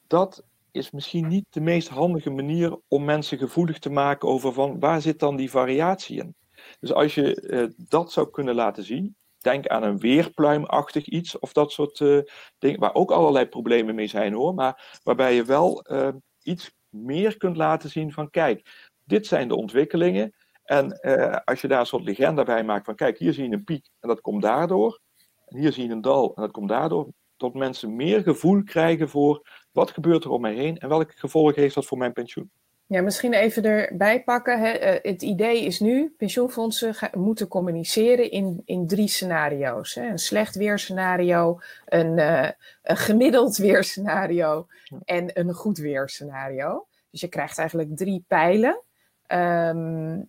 dat 0.07 0.44
is 0.70 0.90
misschien 0.90 1.29
niet 1.29 1.46
de 1.51 1.61
meest 1.61 1.88
handige 1.88 2.31
manier 2.31 2.79
om 2.88 3.05
mensen 3.05 3.38
gevoelig 3.38 3.79
te 3.79 3.90
maken 3.90 4.29
over 4.29 4.53
van, 4.53 4.81
waar 4.81 5.01
zit 5.01 5.18
dan 5.18 5.37
die 5.37 5.51
variatie 5.51 6.18
in? 6.18 6.35
Dus 6.81 6.92
als 6.92 7.14
je 7.14 7.42
uh, 7.42 7.87
dat 7.88 8.12
zou 8.12 8.31
kunnen 8.31 8.55
laten 8.55 8.85
zien, 8.85 9.14
Denk 9.40 9.66
aan 9.66 9.83
een 9.83 9.98
weerpluimachtig 9.98 11.07
iets 11.07 11.38
of 11.38 11.53
dat 11.53 11.72
soort 11.72 12.00
uh, 12.00 12.20
dingen, 12.59 12.81
waar 12.81 12.94
ook 12.94 13.11
allerlei 13.11 13.46
problemen 13.46 13.94
mee 13.94 14.07
zijn 14.07 14.33
hoor, 14.33 14.55
maar 14.55 15.00
waarbij 15.03 15.35
je 15.35 15.44
wel 15.44 15.85
uh, 15.92 16.09
iets 16.42 16.74
meer 16.88 17.37
kunt 17.37 17.57
laten 17.57 17.90
zien 17.90 18.12
van 18.12 18.31
kijk, 18.31 18.90
dit 19.05 19.26
zijn 19.26 19.48
de 19.48 19.57
ontwikkelingen. 19.57 20.35
En 20.64 20.98
uh, 21.03 21.37
als 21.44 21.61
je 21.61 21.68
daar 21.68 21.81
een 21.81 21.87
soort 21.87 22.05
legenda 22.05 22.42
bij 22.42 22.64
maakt 22.64 22.85
van 22.85 22.94
kijk, 22.94 23.18
hier 23.18 23.33
zie 23.33 23.48
je 23.48 23.55
een 23.55 23.64
piek 23.64 23.88
en 24.00 24.09
dat 24.09 24.20
komt 24.20 24.42
daardoor. 24.42 25.00
En 25.46 25.59
hier 25.59 25.72
zie 25.72 25.87
je 25.87 25.92
een 25.92 26.00
dal 26.00 26.35
en 26.35 26.42
dat 26.42 26.50
komt 26.50 26.68
daardoor. 26.68 27.09
Dat 27.37 27.55
mensen 27.55 27.96
meer 27.96 28.22
gevoel 28.22 28.62
krijgen 28.62 29.09
voor 29.09 29.48
wat 29.72 29.90
gebeurt 29.90 30.24
er 30.24 30.31
om 30.31 30.40
mij 30.40 30.55
heen 30.55 30.79
en 30.79 30.88
welke 30.88 31.12
gevolgen 31.16 31.62
heeft 31.62 31.74
dat 31.74 31.87
voor 31.87 31.98
mijn 31.98 32.12
pensioen. 32.12 32.50
Ja, 32.90 33.03
misschien 33.03 33.33
even 33.33 33.64
erbij 33.64 34.22
pakken. 34.22 34.61
Hè. 34.61 34.68
Eh, 34.68 35.11
het 35.12 35.22
idee 35.22 35.64
is 35.64 35.81
nu, 35.81 36.14
pensioenfondsen 36.18 36.94
moeten 37.14 37.48
communiceren 37.48 38.31
in, 38.31 38.62
in 38.64 38.87
drie 38.87 39.09
scenario's. 39.09 39.94
Hè. 39.94 40.09
Een 40.09 40.18
slecht 40.18 40.55
weerscenario, 40.55 41.61
een, 41.85 42.18
uh, 42.18 42.48
een 42.83 42.96
gemiddeld 42.96 43.57
weerscenario 43.57 44.66
en 45.05 45.31
een 45.40 45.53
goed 45.53 45.79
weerscenario. 45.79 46.87
Dus 47.11 47.20
je 47.20 47.29
krijgt 47.29 47.59
eigenlijk 47.59 47.96
drie 47.96 48.24
pijlen. 48.29 48.83
Um, 49.29 50.29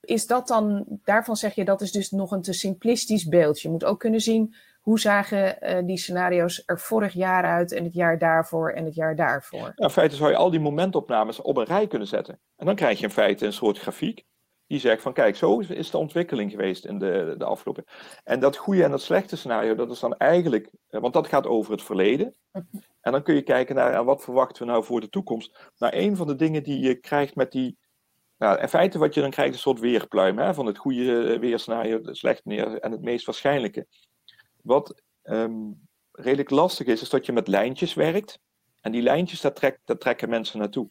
is 0.00 0.26
dat 0.26 0.48
dan, 0.48 0.84
daarvan 1.04 1.36
zeg 1.36 1.54
je 1.54 1.64
dat 1.64 1.80
is 1.80 1.92
dus 1.92 2.10
nog 2.10 2.30
een 2.30 2.42
te 2.42 2.52
simplistisch 2.52 3.28
beeld. 3.28 3.60
Je 3.60 3.70
moet 3.70 3.84
ook 3.84 4.00
kunnen 4.00 4.20
zien 4.20 4.54
hoe 4.82 5.00
zagen 5.00 5.56
uh, 5.60 5.86
die 5.86 5.98
scenario's 5.98 6.62
er 6.66 6.80
vorig 6.80 7.12
jaar 7.12 7.44
uit 7.44 7.72
en 7.72 7.84
het 7.84 7.94
jaar 7.94 8.18
daarvoor 8.18 8.70
en 8.70 8.84
het 8.84 8.94
jaar 8.94 9.16
daarvoor? 9.16 9.72
in 9.76 9.90
feite 9.90 10.16
zou 10.16 10.30
je 10.30 10.36
al 10.36 10.50
die 10.50 10.60
momentopnames 10.60 11.40
op 11.40 11.56
een 11.56 11.64
rij 11.64 11.86
kunnen 11.86 12.08
zetten. 12.08 12.40
En 12.56 12.66
dan 12.66 12.74
krijg 12.74 12.98
je 12.98 13.04
in 13.04 13.10
feite 13.10 13.46
een 13.46 13.52
soort 13.52 13.78
grafiek 13.78 14.24
die 14.72 14.80
zegt 14.80 15.02
van 15.02 15.12
kijk, 15.12 15.36
zo 15.36 15.58
is 15.58 15.90
de 15.90 15.98
ontwikkeling 15.98 16.50
geweest 16.50 16.84
in 16.84 16.98
de, 16.98 17.34
de 17.38 17.44
afgelopen. 17.44 17.84
En 18.24 18.40
dat 18.40 18.56
goede 18.56 18.84
en 18.84 18.90
dat 18.90 19.02
slechte 19.02 19.36
scenario, 19.36 19.74
dat 19.74 19.90
is 19.90 20.00
dan 20.00 20.16
eigenlijk, 20.16 20.70
eh, 20.88 21.00
want 21.00 21.12
dat 21.12 21.26
gaat 21.26 21.46
over 21.46 21.72
het 21.72 21.82
verleden. 21.82 22.34
En 23.00 23.12
dan 23.12 23.22
kun 23.22 23.34
je 23.34 23.42
kijken 23.42 23.74
naar 23.74 24.04
wat 24.04 24.22
verwachten 24.22 24.66
we 24.66 24.72
nou 24.72 24.84
voor 24.84 25.00
de 25.00 25.08
toekomst. 25.08 25.70
Nou, 25.78 25.96
een 25.96 26.16
van 26.16 26.26
de 26.26 26.36
dingen 26.36 26.62
die 26.62 26.80
je 26.80 26.94
krijgt 26.94 27.34
met 27.34 27.52
die 27.52 27.78
nou, 28.38 28.60
in 28.60 28.68
feite 28.68 28.98
wat 28.98 29.14
je 29.14 29.20
dan 29.20 29.30
krijgt 29.30 29.50
is 29.50 29.56
een 29.56 29.62
soort 29.62 29.80
weerpluim 29.80 30.38
hè, 30.38 30.54
van 30.54 30.66
het 30.66 30.78
goede 30.78 31.38
weerscenario, 31.38 32.02
het 32.02 32.16
slecht 32.16 32.44
neer 32.44 32.78
en 32.78 32.92
het 32.92 33.02
meest 33.02 33.26
waarschijnlijke. 33.26 33.86
Wat 34.62 35.02
um, 35.22 35.88
redelijk 36.12 36.50
lastig 36.50 36.86
is, 36.86 37.02
is 37.02 37.10
dat 37.10 37.26
je 37.26 37.32
met 37.32 37.48
lijntjes 37.48 37.94
werkt. 37.94 38.38
En 38.80 38.92
die 38.92 39.02
lijntjes, 39.02 39.40
daar, 39.40 39.52
trek, 39.52 39.80
daar 39.84 39.98
trekken 39.98 40.28
mensen 40.28 40.58
naartoe. 40.58 40.88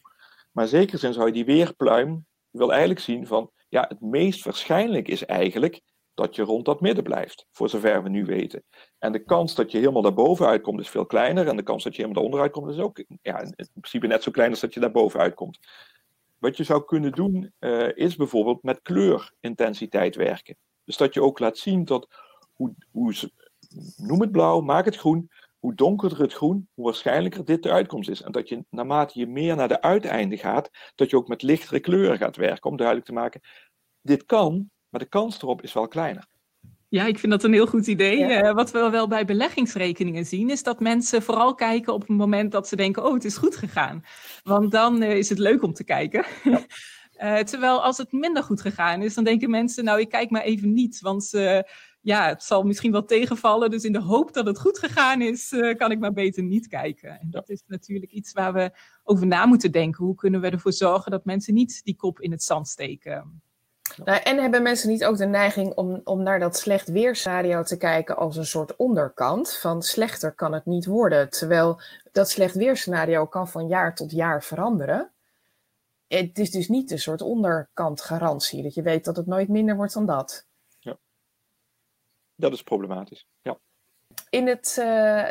Maar 0.52 0.68
zeker 0.68 0.98
zin 0.98 1.12
zou 1.12 1.26
je 1.26 1.32
die 1.32 1.44
weerpluim, 1.44 2.26
wil 2.50 2.70
eigenlijk 2.70 3.00
zien 3.00 3.26
van, 3.26 3.50
ja, 3.68 3.84
het 3.88 4.00
meest 4.00 4.44
waarschijnlijk 4.44 5.08
is 5.08 5.24
eigenlijk 5.24 5.80
dat 6.14 6.36
je 6.36 6.42
rond 6.42 6.64
dat 6.64 6.80
midden 6.80 7.04
blijft, 7.04 7.46
voor 7.50 7.68
zover 7.68 8.02
we 8.02 8.08
nu 8.08 8.24
weten. 8.24 8.64
En 8.98 9.12
de 9.12 9.24
kans 9.24 9.54
dat 9.54 9.70
je 9.70 9.78
helemaal 9.78 10.02
daarboven 10.02 10.46
uitkomt 10.46 10.80
is 10.80 10.88
veel 10.88 11.06
kleiner. 11.06 11.48
En 11.48 11.56
de 11.56 11.62
kans 11.62 11.84
dat 11.84 11.96
je 11.96 12.02
helemaal 12.02 12.22
daaronder 12.22 12.40
uitkomt 12.40 12.72
is 12.72 12.82
ook 12.82 13.04
ja, 13.22 13.40
in 13.40 13.68
principe 13.72 14.06
net 14.06 14.22
zo 14.22 14.30
klein 14.30 14.50
als 14.50 14.60
dat 14.60 14.74
je 14.74 14.80
daarboven 14.80 15.20
uitkomt. 15.20 15.58
Wat 16.38 16.56
je 16.56 16.64
zou 16.64 16.84
kunnen 16.84 17.12
doen, 17.12 17.52
uh, 17.60 17.96
is 17.96 18.16
bijvoorbeeld 18.16 18.62
met 18.62 18.82
kleurintensiteit 18.82 20.16
werken. 20.16 20.56
Dus 20.84 20.96
dat 20.96 21.14
je 21.14 21.22
ook 21.22 21.38
laat 21.38 21.58
zien 21.58 21.84
dat 21.84 22.08
hoe, 22.52 22.74
hoe 22.90 23.14
noem 23.96 24.20
het 24.20 24.32
blauw, 24.32 24.60
maak 24.60 24.84
het 24.84 24.96
groen. 24.96 25.30
Hoe 25.58 25.74
donkerder 25.74 26.20
het 26.20 26.32
groen, 26.32 26.68
hoe 26.74 26.84
waarschijnlijker 26.84 27.44
dit 27.44 27.62
de 27.62 27.70
uitkomst 27.70 28.08
is. 28.08 28.22
En 28.22 28.32
dat 28.32 28.48
je 28.48 28.64
naarmate 28.70 29.18
je 29.18 29.26
meer 29.26 29.56
naar 29.56 29.68
de 29.68 29.80
uiteinden 29.80 30.38
gaat, 30.38 30.70
dat 30.94 31.10
je 31.10 31.16
ook 31.16 31.28
met 31.28 31.42
lichtere 31.42 31.80
kleuren 31.80 32.18
gaat 32.18 32.36
werken. 32.36 32.70
Om 32.70 32.76
duidelijk 32.76 33.06
te 33.06 33.12
maken, 33.12 33.40
dit 34.00 34.24
kan, 34.24 34.70
maar 34.88 35.00
de 35.00 35.06
kans 35.06 35.42
erop 35.42 35.62
is 35.62 35.72
wel 35.72 35.88
kleiner. 35.88 36.26
Ja, 36.92 37.06
ik 37.06 37.18
vind 37.18 37.32
dat 37.32 37.44
een 37.44 37.52
heel 37.52 37.66
goed 37.66 37.86
idee. 37.86 38.18
Uh, 38.18 38.52
wat 38.52 38.70
we 38.70 38.90
wel 38.90 39.08
bij 39.08 39.24
beleggingsrekeningen 39.24 40.26
zien, 40.26 40.50
is 40.50 40.62
dat 40.62 40.80
mensen 40.80 41.22
vooral 41.22 41.54
kijken 41.54 41.92
op 41.92 42.00
het 42.00 42.08
moment 42.08 42.52
dat 42.52 42.68
ze 42.68 42.76
denken: 42.76 43.04
oh, 43.04 43.14
het 43.14 43.24
is 43.24 43.36
goed 43.36 43.56
gegaan. 43.56 44.04
Want 44.42 44.70
dan 44.70 45.02
uh, 45.02 45.16
is 45.16 45.28
het 45.28 45.38
leuk 45.38 45.62
om 45.62 45.72
te 45.72 45.84
kijken. 45.84 46.24
Ja. 46.44 46.60
uh, 47.18 47.38
terwijl 47.50 47.82
als 47.82 47.98
het 47.98 48.12
minder 48.12 48.42
goed 48.42 48.60
gegaan 48.60 49.02
is, 49.02 49.14
dan 49.14 49.24
denken 49.24 49.50
mensen: 49.50 49.84
nou, 49.84 50.00
ik 50.00 50.08
kijk 50.08 50.30
maar 50.30 50.42
even 50.42 50.72
niet. 50.72 51.00
Want 51.00 51.30
ja, 52.02 52.28
het 52.28 52.42
zal 52.42 52.62
misschien 52.62 52.92
wel 52.92 53.04
tegenvallen. 53.04 53.70
Dus 53.70 53.84
in 53.84 53.92
de 53.92 54.00
hoop 54.00 54.32
dat 54.32 54.46
het 54.46 54.58
goed 54.58 54.78
gegaan 54.78 55.20
is, 55.20 55.52
uh, 55.52 55.76
kan 55.76 55.90
ik 55.90 55.98
maar 55.98 56.12
beter 56.12 56.42
niet 56.42 56.68
kijken. 56.68 57.20
En 57.20 57.30
dat 57.30 57.48
is 57.48 57.62
natuurlijk 57.66 58.12
iets 58.12 58.32
waar 58.32 58.52
we 58.52 58.70
over 59.04 59.26
na 59.26 59.46
moeten 59.46 59.72
denken. 59.72 60.04
Hoe 60.04 60.14
kunnen 60.14 60.40
we 60.40 60.50
ervoor 60.50 60.72
zorgen 60.72 61.10
dat 61.10 61.24
mensen 61.24 61.54
niet 61.54 61.80
die 61.84 61.96
kop 61.96 62.20
in 62.20 62.30
het 62.30 62.42
zand 62.42 62.68
steken? 62.68 63.42
Nou, 64.04 64.20
en 64.22 64.38
hebben 64.38 64.62
mensen 64.62 64.88
niet 64.88 65.04
ook 65.04 65.16
de 65.16 65.26
neiging 65.26 65.74
om, 65.74 66.00
om 66.04 66.22
naar 66.22 66.38
dat 66.38 66.56
slecht 66.56 66.88
weerscenario 66.88 67.62
te 67.62 67.76
kijken 67.76 68.16
als 68.16 68.36
een 68.36 68.46
soort 68.46 68.76
onderkant? 68.76 69.56
Van 69.56 69.82
slechter 69.82 70.32
kan 70.34 70.52
het 70.52 70.66
niet 70.66 70.86
worden. 70.86 71.30
Terwijl 71.30 71.80
dat 72.12 72.30
slecht 72.30 72.54
weerscenario 72.54 73.26
kan 73.26 73.48
van 73.48 73.68
jaar 73.68 73.94
tot 73.94 74.10
jaar 74.10 74.42
veranderen. 74.42 75.10
Het 76.06 76.38
is 76.38 76.50
dus 76.50 76.68
niet 76.68 76.90
een 76.90 76.98
soort 76.98 77.22
onderkantgarantie. 77.22 78.62
Dat 78.62 78.74
je 78.74 78.82
weet 78.82 79.04
dat 79.04 79.16
het 79.16 79.26
nooit 79.26 79.48
minder 79.48 79.76
wordt 79.76 79.94
dan 79.94 80.06
dat 80.06 80.46
dat 82.42 82.52
is 82.52 82.62
problematisch. 82.62 83.26
Ja. 83.42 83.58
In 84.30 84.46
het, 84.46 84.76
uh, 84.78 84.84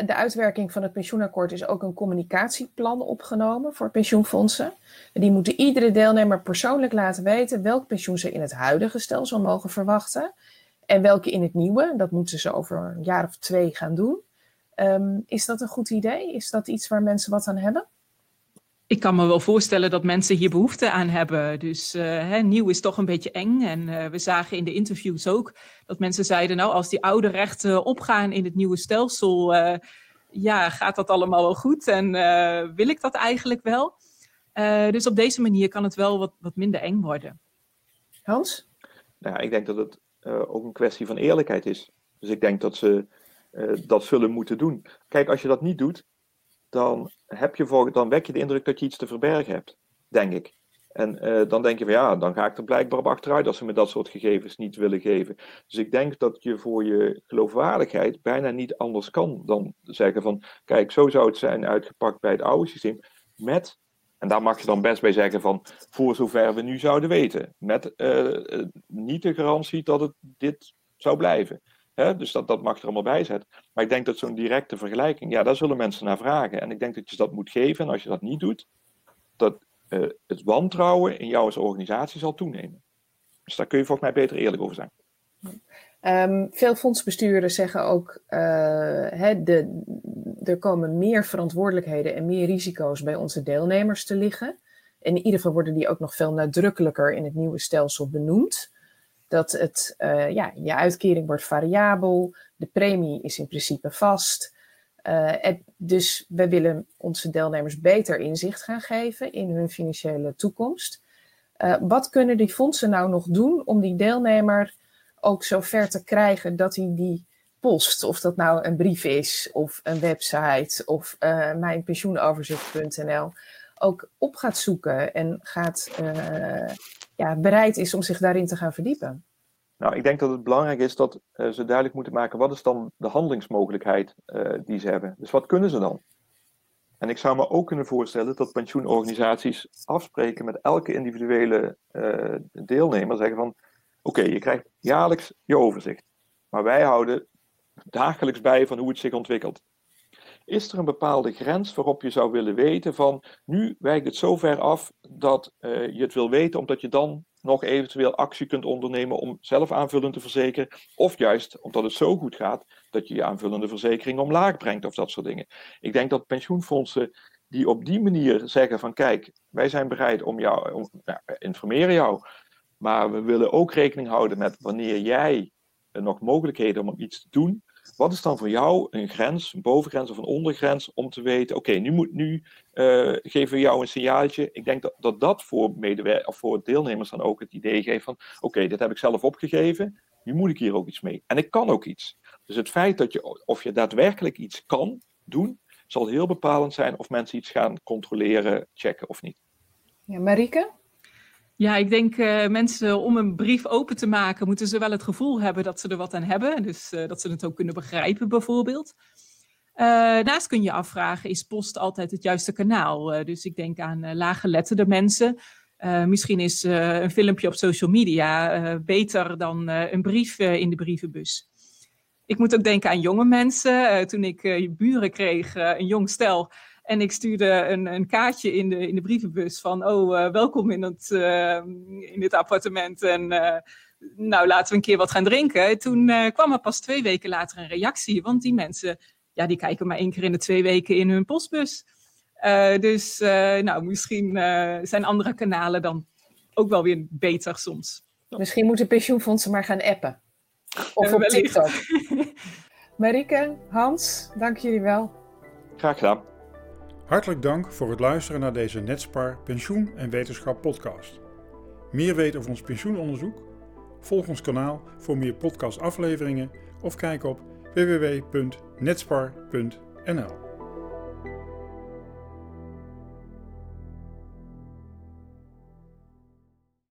de 0.06 0.16
uitwerking 0.16 0.72
van 0.72 0.82
het 0.82 0.94
pensioenakkoord 0.94 1.52
is 1.52 1.68
ook 1.68 1.84
een 1.84 1.94
communicatieplan 1.94 3.02
opgenomen 3.02 3.74
voor 3.74 3.92
pensioenfondsen. 3.92 4.74
Die 5.14 5.32
moeten 5.32 5.60
iedere 5.60 5.92
deelnemer 5.92 6.42
persoonlijk 6.42 6.94
laten 6.94 7.24
weten 7.24 7.62
welk 7.62 7.88
pensioen 7.88 8.18
ze 8.18 8.32
in 8.32 8.42
het 8.42 8.54
huidige 8.54 9.00
stelsel 9.00 9.40
mogen 9.42 9.70
verwachten 9.70 10.34
en 10.86 11.02
welke 11.02 11.32
in 11.32 11.42
het 11.42 11.54
nieuwe. 11.54 11.94
Dat 11.98 12.12
moeten 12.12 12.40
ze 12.40 12.54
over 12.54 12.78
een 12.78 13.04
jaar 13.04 13.26
of 13.26 13.38
twee 13.38 13.76
gaan 13.76 13.96
doen. 13.96 14.20
Um, 14.76 15.24
is 15.26 15.46
dat 15.46 15.62
een 15.62 15.68
goed 15.68 15.90
idee? 15.90 16.34
Is 16.34 16.50
dat 16.50 16.68
iets 16.68 16.88
waar 16.88 17.04
mensen 17.04 17.32
wat 17.32 17.48
aan 17.48 17.58
hebben? 17.58 17.88
Ik 18.92 19.00
kan 19.00 19.16
me 19.16 19.26
wel 19.28 19.40
voorstellen 19.40 19.90
dat 19.90 20.04
mensen 20.04 20.36
hier 20.36 20.50
behoefte 20.50 20.92
aan 20.92 21.08
hebben. 21.08 21.60
Dus 21.60 21.96
uh, 21.96 22.04
hè, 22.04 22.38
nieuw 22.38 22.70
is 22.70 22.82
toch 22.82 22.98
een 22.98 23.06
beetje 23.06 23.32
eng. 23.32 23.62
En 23.62 23.82
uh, 23.88 24.06
we 24.06 24.20
zagen 24.20 24.58
in 24.58 24.64
de 24.64 24.74
interviews 24.74 25.28
ook 25.28 25.56
dat 25.86 26.00
mensen 26.00 26.26
zeiden: 26.26 26.58
Nou, 26.58 26.72
als 26.74 26.90
die 26.90 27.04
oude 27.04 27.28
rechten 27.28 27.86
opgaan 27.86 28.32
in 28.32 28.44
het 28.44 28.56
nieuwe 28.56 28.78
stelsel, 28.78 29.56
uh, 29.56 29.76
ja, 30.30 30.70
gaat 30.70 30.96
dat 30.96 31.10
allemaal 31.10 31.42
wel 31.42 31.56
goed? 31.56 31.88
En 31.88 32.12
wil 32.76 32.88
ik 32.88 33.02
dat 33.02 33.16
eigenlijk 33.16 33.64
wel? 33.64 33.94
dus 34.92 35.08
op 35.08 35.16
deze 35.16 35.42
manier 35.42 35.68
kan 35.68 35.84
het 35.84 35.96
wel 35.96 36.20
wat, 36.20 36.34
wat 36.40 36.56
minder 36.56 36.82
eng 36.82 37.02
worden. 37.02 37.40
Hans? 38.22 38.70
Nou, 39.18 39.44
ik 39.44 39.50
denk 39.50 39.66
dat 39.66 39.78
het 39.78 40.00
ook 40.48 40.64
een 40.64 40.74
kwestie 40.74 41.06
van 41.06 41.18
eerlijkheid 41.18 41.66
is. 41.66 41.92
Dus 42.20 42.30
ik 42.30 42.42
denk 42.42 42.62
dat 42.62 42.76
ze 42.76 43.08
dat 43.86 44.04
zullen 44.04 44.32
moeten 44.32 44.58
doen. 44.58 44.86
Kijk, 45.08 45.30
als 45.30 45.42
je 45.42 45.48
dat 45.48 45.62
niet 45.62 45.78
doet, 45.78 46.06
dan, 46.72 47.12
heb 47.26 47.56
je 47.56 47.66
voor, 47.66 47.92
dan 47.92 48.10
wek 48.10 48.26
je 48.26 48.34
de 48.34 48.40
indruk 48.40 48.66
dat 48.66 48.80
je 48.80 48.86
iets 48.86 48.98
te 48.98 49.08
verbergen 49.08 49.54
hebt, 49.54 49.78
denk 50.08 50.34
ik. 50.34 50.54
En 50.92 51.28
uh, 51.28 51.42
dan 51.48 51.62
denk 51.62 51.80
je 51.80 51.86
van 51.86 51.94
ja, 51.94 52.16
dan 52.16 52.34
ga 52.34 52.46
ik 52.46 52.58
er 52.58 52.64
blijkbaar 52.64 53.00
op 53.00 53.08
achteruit 53.08 53.48
als 53.48 53.58
ze 53.58 53.66
me 53.66 53.74
dat 53.74 53.90
soort 53.90 54.10
gegevens 54.10 54.58
niet 54.58 54.76
willen 54.76 55.00
geven. 55.00 55.36
Dus 55.68 55.80
ik 55.80 55.92
denk 55.92 56.20
dat 56.20 56.44
je 56.44 56.58
voor 56.58 56.86
je 56.86 57.22
geloofwaardigheid 57.28 58.22
bijna 58.22 58.50
niet 58.50 58.78
anders 58.78 59.10
kan 59.10 59.42
dan 59.46 59.74
zeggen 59.82 60.22
van 60.22 60.44
kijk, 60.66 60.92
zo 60.92 61.10
zou 61.10 61.28
het 61.28 61.38
zijn 61.38 61.66
uitgepakt 61.66 62.20
bij 62.20 62.32
het 62.32 62.42
oude 62.42 62.70
systeem. 62.70 63.00
Met, 63.36 63.78
en 64.18 64.28
daar 64.28 64.42
mag 64.42 64.60
je 64.60 64.66
dan 64.66 64.82
best 64.82 65.02
bij 65.02 65.12
zeggen 65.12 65.42
van 65.42 65.66
voor 65.90 66.16
zover 66.16 66.54
we 66.54 66.62
nu 66.62 66.80
zouden 66.80 67.10
weten. 67.10 67.56
Met 67.58 67.94
uh, 67.98 68.64
niet 68.88 69.22
de 69.22 69.34
garantie 69.34 69.84
dat 69.84 70.00
het 70.00 70.14
dit 70.20 70.74
zou 70.98 71.18
blijven. 71.18 71.62
Dus 72.18 72.32
dat, 72.32 72.48
dat 72.48 72.62
mag 72.62 72.78
er 72.78 72.84
allemaal 72.84 73.04
bij 73.04 73.24
zetten. 73.24 73.50
Maar 73.74 73.84
ik 73.84 73.90
denk 73.90 74.06
dat 74.06 74.18
zo'n 74.18 74.36
directe 74.36 74.78
vergelijking, 74.78 75.32
ja, 75.32 75.44
daar 75.44 75.56
zullen 75.56 75.78
mensen 75.78 76.06
naar 76.06 76.18
vragen. 76.18 76.62
En 76.62 76.72
ik 76.72 76.80
denk 76.80 76.96
dat 76.96 77.10
je 77.10 77.16
dat 77.16 77.32
moet 77.32 77.50
geven. 77.50 77.86
En 77.86 77.92
als 77.92 78.04
je 78.04 78.10
dat 78.10 78.22
niet 78.22 78.40
doet, 78.40 78.68
dat 79.36 79.58
uh, 79.90 80.10
het 80.28 80.44
wantrouwen 80.44 81.20
in 81.20 81.28
jou 81.28 81.46
als 81.46 81.58
organisatie 81.58 82.20
zal 82.20 82.34
toenemen. 82.34 82.84
Dus 83.44 83.56
daar 83.56 83.68
kun 83.68 83.78
je 83.78 83.86
volgens 83.86 84.12
mij 84.12 84.24
beter 84.24 84.38
eerlijk 84.38 84.62
over 84.62 84.76
zijn. 84.76 84.90
Um, 86.32 86.48
veel 86.52 86.76
fondsbestuurders 86.76 87.56
zeggen 87.56 87.84
ook, 87.84 88.24
hè, 88.28 89.44
de, 89.44 89.84
er 90.44 90.58
komen 90.58 90.98
meer 90.98 91.26
verantwoordelijkheden 91.26 92.16
en 92.16 92.26
meer 92.26 92.46
risico's 92.46 93.02
bij 93.02 93.16
onze 93.16 93.44
deelnemers 93.44 94.06
te 94.06 94.16
liggen. 94.16 94.60
En 95.00 95.16
in 95.16 95.24
ieder 95.26 95.40
geval 95.40 95.54
worden 95.54 95.74
die 95.74 95.88
ook 95.88 96.00
nog 96.00 96.16
veel 96.16 96.34
nadrukkelijker 96.34 97.14
in 97.14 97.24
het 97.24 97.34
nieuwe 97.34 97.60
stelsel 97.60 98.10
benoemd 98.10 98.71
dat 99.32 99.52
het, 99.52 99.96
uh, 99.98 100.30
ja, 100.30 100.52
je 100.56 100.76
uitkering 100.76 101.28
wordt 101.28 101.44
variabel, 101.44 102.36
de 102.56 102.66
premie 102.66 103.22
is 103.22 103.40
in 103.40 103.48
principe 103.48 103.92
vast. 103.92 104.54
En 105.42 105.64
dus 105.78 106.26
we 106.30 106.48
willen 106.48 106.88
onze 106.98 107.30
deelnemers 107.30 107.80
beter 107.80 108.20
inzicht 108.20 108.64
gaan 108.64 108.82
geven 108.82 109.32
in 109.32 109.50
hun 109.50 109.70
financiële 109.70 110.36
toekomst. 110.36 111.02
Uh, 111.58 111.76
wat 111.80 112.10
kunnen 112.10 112.38
die 112.38 112.54
fondsen 112.54 112.90
nou 112.90 113.10
nog 113.10 113.26
doen 113.26 113.66
om 113.66 113.82
die 113.82 113.96
deelnemer 113.96 114.76
ook 115.20 115.44
zo 115.44 115.62
ver 115.62 115.90
te 115.90 116.04
krijgen 116.04 116.56
dat 116.56 116.76
hij 116.76 116.92
die 116.96 117.28
post, 117.60 118.04
of 118.04 118.20
dat 118.20 118.36
nou 118.36 118.66
een 118.66 118.78
brief 118.78 119.04
is, 119.04 119.50
of 119.52 119.80
een 119.84 120.00
website, 120.00 120.86
of 120.86 121.16
mijnpensioenoverzicht.nl, 121.60 123.32
ook 123.82 124.10
op 124.18 124.36
gaat 124.36 124.58
zoeken 124.58 125.14
en 125.14 125.40
gaat 125.42 126.02
ja, 127.16 127.36
bereid 127.36 127.78
is 127.78 127.94
om 127.94 128.02
zich 128.02 128.18
daarin 128.18 128.46
te 128.46 128.56
gaan 128.56 128.74
verdiepen? 128.74 129.26
Nou, 129.78 129.96
ik 129.96 130.04
denk 130.04 130.20
dat 130.20 130.30
het 130.30 130.44
belangrijk 130.44 130.80
is 130.80 130.96
dat 130.96 131.20
uh, 131.36 131.50
ze 131.50 131.66
duidelijk 131.66 131.96
moeten 131.96 132.14
maken 132.14 132.40
wat 132.40 132.52
is 132.52 132.64
dan 132.64 132.92
de 132.98 133.08
handelingsmogelijkheid 133.08 134.16
uh, 134.26 134.54
die 134.64 134.80
ze 134.80 134.90
hebben. 134.90 135.16
Dus 135.18 135.32
wat 135.32 135.46
kunnen 135.46 135.70
ze 135.70 135.80
dan? 135.80 136.02
En 136.98 137.10
ik 137.10 137.18
zou 137.18 137.36
me 137.36 137.50
ook 137.50 137.68
kunnen 137.68 137.86
voorstellen 137.86 138.36
dat 138.36 138.52
pensioenorganisaties 138.52 139.68
afspreken 139.86 140.46
met 140.46 140.60
elke 140.62 140.94
individuele 140.94 141.78
deelnemer, 142.52 143.18
zeggen 143.18 143.36
van 143.36 143.56
oké, 144.02 144.22
je 144.22 144.40
krijgt 144.40 144.70
jaarlijks 144.80 145.34
je 145.44 145.58
overzicht, 145.58 146.04
maar 146.50 146.64
wij 146.64 146.84
houden 146.84 147.28
dagelijks 147.74 148.42
bij 148.42 148.68
van 148.68 148.78
hoe 148.78 148.90
het 148.90 148.98
zich 148.98 149.14
ontwikkelt. 149.14 149.62
Is 150.52 150.72
er 150.72 150.80
een 150.80 150.86
bepaalde 150.86 151.32
grens 151.32 151.74
waarop 151.74 152.02
je 152.02 152.10
zou 152.10 152.32
willen 152.32 152.56
weten 152.56 152.94
van 152.94 153.24
nu 153.46 153.76
wijkt 153.80 154.06
het 154.06 154.16
zo 154.16 154.38
ver 154.38 154.60
af 154.60 154.92
dat 155.10 155.54
uh, 155.60 155.94
je 155.94 156.02
het 156.02 156.14
wil 156.14 156.30
weten 156.30 156.60
omdat 156.60 156.82
je 156.82 156.88
dan 156.88 157.26
nog 157.42 157.64
eventueel 157.64 158.16
actie 158.16 158.46
kunt 158.46 158.66
ondernemen 158.66 159.18
om 159.18 159.38
zelf 159.42 159.72
aanvullend 159.72 160.14
te 160.14 160.20
verzekeren. 160.20 160.68
Of 160.96 161.18
juist 161.18 161.62
omdat 161.62 161.84
het 161.84 161.92
zo 161.92 162.18
goed 162.18 162.36
gaat 162.36 162.66
dat 162.90 163.08
je 163.08 163.14
je 163.14 163.24
aanvullende 163.24 163.68
verzekering 163.68 164.20
omlaag 164.20 164.58
brengt 164.58 164.86
of 164.86 164.96
dat 164.96 165.12
soort 165.12 165.26
dingen. 165.26 165.46
Ik 165.80 165.94
denk 165.94 166.10
dat 166.10 166.26
pensioenfondsen 166.26 167.12
die 167.48 167.70
op 167.70 167.86
die 167.86 168.02
manier 168.02 168.42
zeggen 168.46 168.80
van 168.80 168.94
kijk, 168.94 169.32
wij 169.50 169.70
zijn 169.70 169.88
bereid 169.88 170.24
om 170.24 170.40
jou, 170.40 170.88
nou, 171.06 171.20
informeren 171.38 171.94
jou, 171.94 172.22
maar 172.78 173.12
we 173.12 173.22
willen 173.22 173.52
ook 173.52 173.74
rekening 173.74 174.08
houden 174.08 174.38
met 174.38 174.56
wanneer 174.60 175.00
jij 175.00 175.52
nog 175.92 176.20
mogelijkheden 176.20 176.88
om 176.88 176.94
iets 176.98 177.22
te 177.22 177.28
doen, 177.30 177.64
wat 177.96 178.14
is 178.14 178.22
dan 178.22 178.38
voor 178.38 178.50
jou 178.50 178.88
een 178.90 179.10
grens, 179.10 179.54
een 179.54 179.62
bovengrens 179.62 180.12
of 180.12 180.18
een 180.18 180.24
ondergrens, 180.24 180.94
om 180.94 181.10
te 181.10 181.22
weten, 181.22 181.56
oké, 181.56 181.72
nu, 181.72 181.92
moet, 181.92 182.14
nu 182.14 182.44
uh, 182.74 183.18
geven 183.22 183.56
we 183.56 183.60
jou 183.60 183.82
een 183.82 183.88
signaaltje. 183.88 184.50
Ik 184.52 184.66
denk 184.66 184.82
dat 184.82 184.94
dat, 185.00 185.20
dat 185.20 185.44
voor, 185.44 185.74
of 186.26 186.38
voor 186.38 186.64
deelnemers 186.64 187.10
dan 187.10 187.22
ook 187.22 187.40
het 187.40 187.54
idee 187.54 187.84
geeft 187.84 188.04
van, 188.04 188.18
oké, 188.40 188.68
dit 188.68 188.80
heb 188.80 188.92
ik 188.92 188.98
zelf 188.98 189.24
opgegeven, 189.24 190.00
nu 190.24 190.34
moet 190.34 190.50
ik 190.50 190.58
hier 190.58 190.76
ook 190.76 190.88
iets 190.88 191.02
mee. 191.02 191.24
En 191.28 191.38
ik 191.38 191.52
kan 191.52 191.70
ook 191.70 191.86
iets. 191.86 192.18
Dus 192.46 192.56
het 192.56 192.70
feit 192.70 192.98
dat 192.98 193.14
je, 193.14 193.46
of 193.46 193.64
je 193.64 193.72
daadwerkelijk 193.72 194.38
iets 194.38 194.66
kan 194.66 195.02
doen, 195.24 195.60
zal 195.88 196.08
heel 196.08 196.28
bepalend 196.28 196.74
zijn 196.74 197.00
of 197.00 197.10
mensen 197.10 197.38
iets 197.38 197.50
gaan 197.50 197.84
controleren, 197.84 198.68
checken 198.74 199.10
of 199.10 199.22
niet. 199.22 199.42
Ja, 200.06 200.20
Marike? 200.20 200.70
Ja, 201.62 201.76
ik 201.76 201.90
denk 201.90 202.18
uh, 202.18 202.48
mensen 202.48 203.00
om 203.00 203.18
een 203.18 203.36
brief 203.36 203.66
open 203.66 203.96
te 203.96 204.08
maken, 204.08 204.46
moeten 204.48 204.68
ze 204.68 204.80
wel 204.80 204.92
het 204.92 205.04
gevoel 205.04 205.42
hebben 205.42 205.64
dat 205.64 205.80
ze 205.80 205.88
er 205.88 205.98
wat 205.98 206.14
aan 206.14 206.24
hebben. 206.24 206.64
Dus 206.64 206.92
uh, 206.94 207.08
dat 207.08 207.22
ze 207.22 207.30
het 207.30 207.46
ook 207.46 207.56
kunnen 207.56 207.74
begrijpen, 207.74 208.30
bijvoorbeeld. 208.30 208.94
Uh, 209.76 209.86
daarnaast 209.86 210.48
kun 210.48 210.62
je 210.62 210.72
afvragen, 210.72 211.30
is 211.30 211.44
post 211.44 211.78
altijd 211.78 212.12
het 212.12 212.24
juiste 212.24 212.52
kanaal? 212.52 213.24
dus 213.24 213.46
ik 213.46 213.56
denk 213.56 213.80
aan 213.80 214.16
laaggeletterde 214.16 214.86
mensen. 214.86 215.40
misschien 216.06 216.40
is 216.40 216.64
een 216.64 217.12
filmpje 217.12 217.48
op 217.48 217.56
social 217.56 217.90
media 217.90 218.80
beter 218.80 219.38
dan 219.38 219.68
een 219.68 220.02
brief 220.02 220.40
in 220.40 220.70
de 220.70 220.76
brievenbus. 220.76 221.50
Ik 222.26 222.38
moet 222.38 222.56
ook 222.56 222.64
denken 222.64 222.90
aan 222.90 223.02
jonge 223.02 223.26
mensen. 223.26 224.08
toen 224.08 224.24
ik 224.24 224.70
buren 224.78 225.12
kreeg, 225.12 225.56
een 225.56 225.88
jong 225.88 226.10
stel, 226.10 226.52
en 226.82 227.02
ik 227.02 227.12
stuurde 227.12 227.66
een, 227.68 227.86
een 227.86 228.08
kaartje 228.08 228.54
in 228.54 228.70
de, 228.70 228.88
in 228.88 228.96
de 228.96 229.02
brievenbus 229.02 229.60
van, 229.60 229.86
oh, 229.86 230.20
uh, 230.20 230.32
welkom 230.32 230.72
in, 230.72 230.82
het, 230.84 231.10
uh, 231.10 231.56
in 232.00 232.20
dit 232.20 232.34
appartement 232.34 233.04
en 233.04 233.32
uh, 233.32 233.58
nou, 234.16 234.48
laten 234.48 234.70
we 234.70 234.76
een 234.76 234.82
keer 234.82 234.98
wat 234.98 235.12
gaan 235.12 235.24
drinken. 235.24 235.80
Toen 235.80 236.32
kwam 236.34 236.52
er 236.52 236.60
pas 236.60 236.80
twee 236.80 237.04
weken 237.04 237.30
later 237.30 237.58
een 237.58 237.68
reactie, 237.68 238.22
want 238.22 238.42
die 238.42 238.54
mensen, 238.54 238.98
ja, 239.34 239.46
die 239.46 239.58
kijken 239.58 239.88
maar 239.88 239.98
één 239.98 240.12
keer 240.12 240.24
in 240.24 240.32
de 240.32 240.38
twee 240.38 240.64
weken 240.64 240.96
in 240.96 241.10
hun 241.10 241.26
postbus. 241.26 241.86
dus, 242.80 243.20
nou, 243.62 243.84
misschien 243.84 244.32
zijn 244.84 245.06
andere 245.06 245.34
kanalen 245.34 245.82
dan 245.82 246.06
ook 246.54 246.70
wel 246.70 246.84
weer 246.84 247.06
beter 247.10 247.58
soms. 247.58 248.04
Misschien 248.30 248.66
moeten 248.66 248.88
pensioenfondsen 248.88 249.52
maar 249.52 249.64
gaan 249.64 249.82
appen. 249.82 250.22
Of 250.94 251.14
op 251.14 251.24
TikTok. 251.24 251.70
Marike, 252.98 253.58
Hans, 253.70 254.30
dank 254.36 254.58
jullie 254.58 254.82
wel. 254.82 255.12
Graag 255.78 255.98
gedaan. 255.98 256.31
Hartelijk 257.12 257.42
dank 257.42 257.72
voor 257.72 257.90
het 257.90 258.00
luisteren 258.00 258.42
naar 258.42 258.54
deze 258.54 258.80
Netspar 258.80 259.38
Pensioen 259.44 259.92
en 259.96 260.10
Wetenschap 260.10 260.62
podcast. 260.62 261.20
Meer 261.92 262.16
weten 262.16 262.40
over 262.40 262.52
ons 262.52 262.62
pensioenonderzoek? 262.62 263.44
Volg 264.00 264.28
ons 264.28 264.42
kanaal 264.42 264.82
voor 264.98 265.18
meer 265.18 265.34
podcastafleveringen 265.34 266.52
of 266.82 266.96
kijk 266.96 267.24
op 267.24 267.40
www.netspar.nl. 267.74 270.51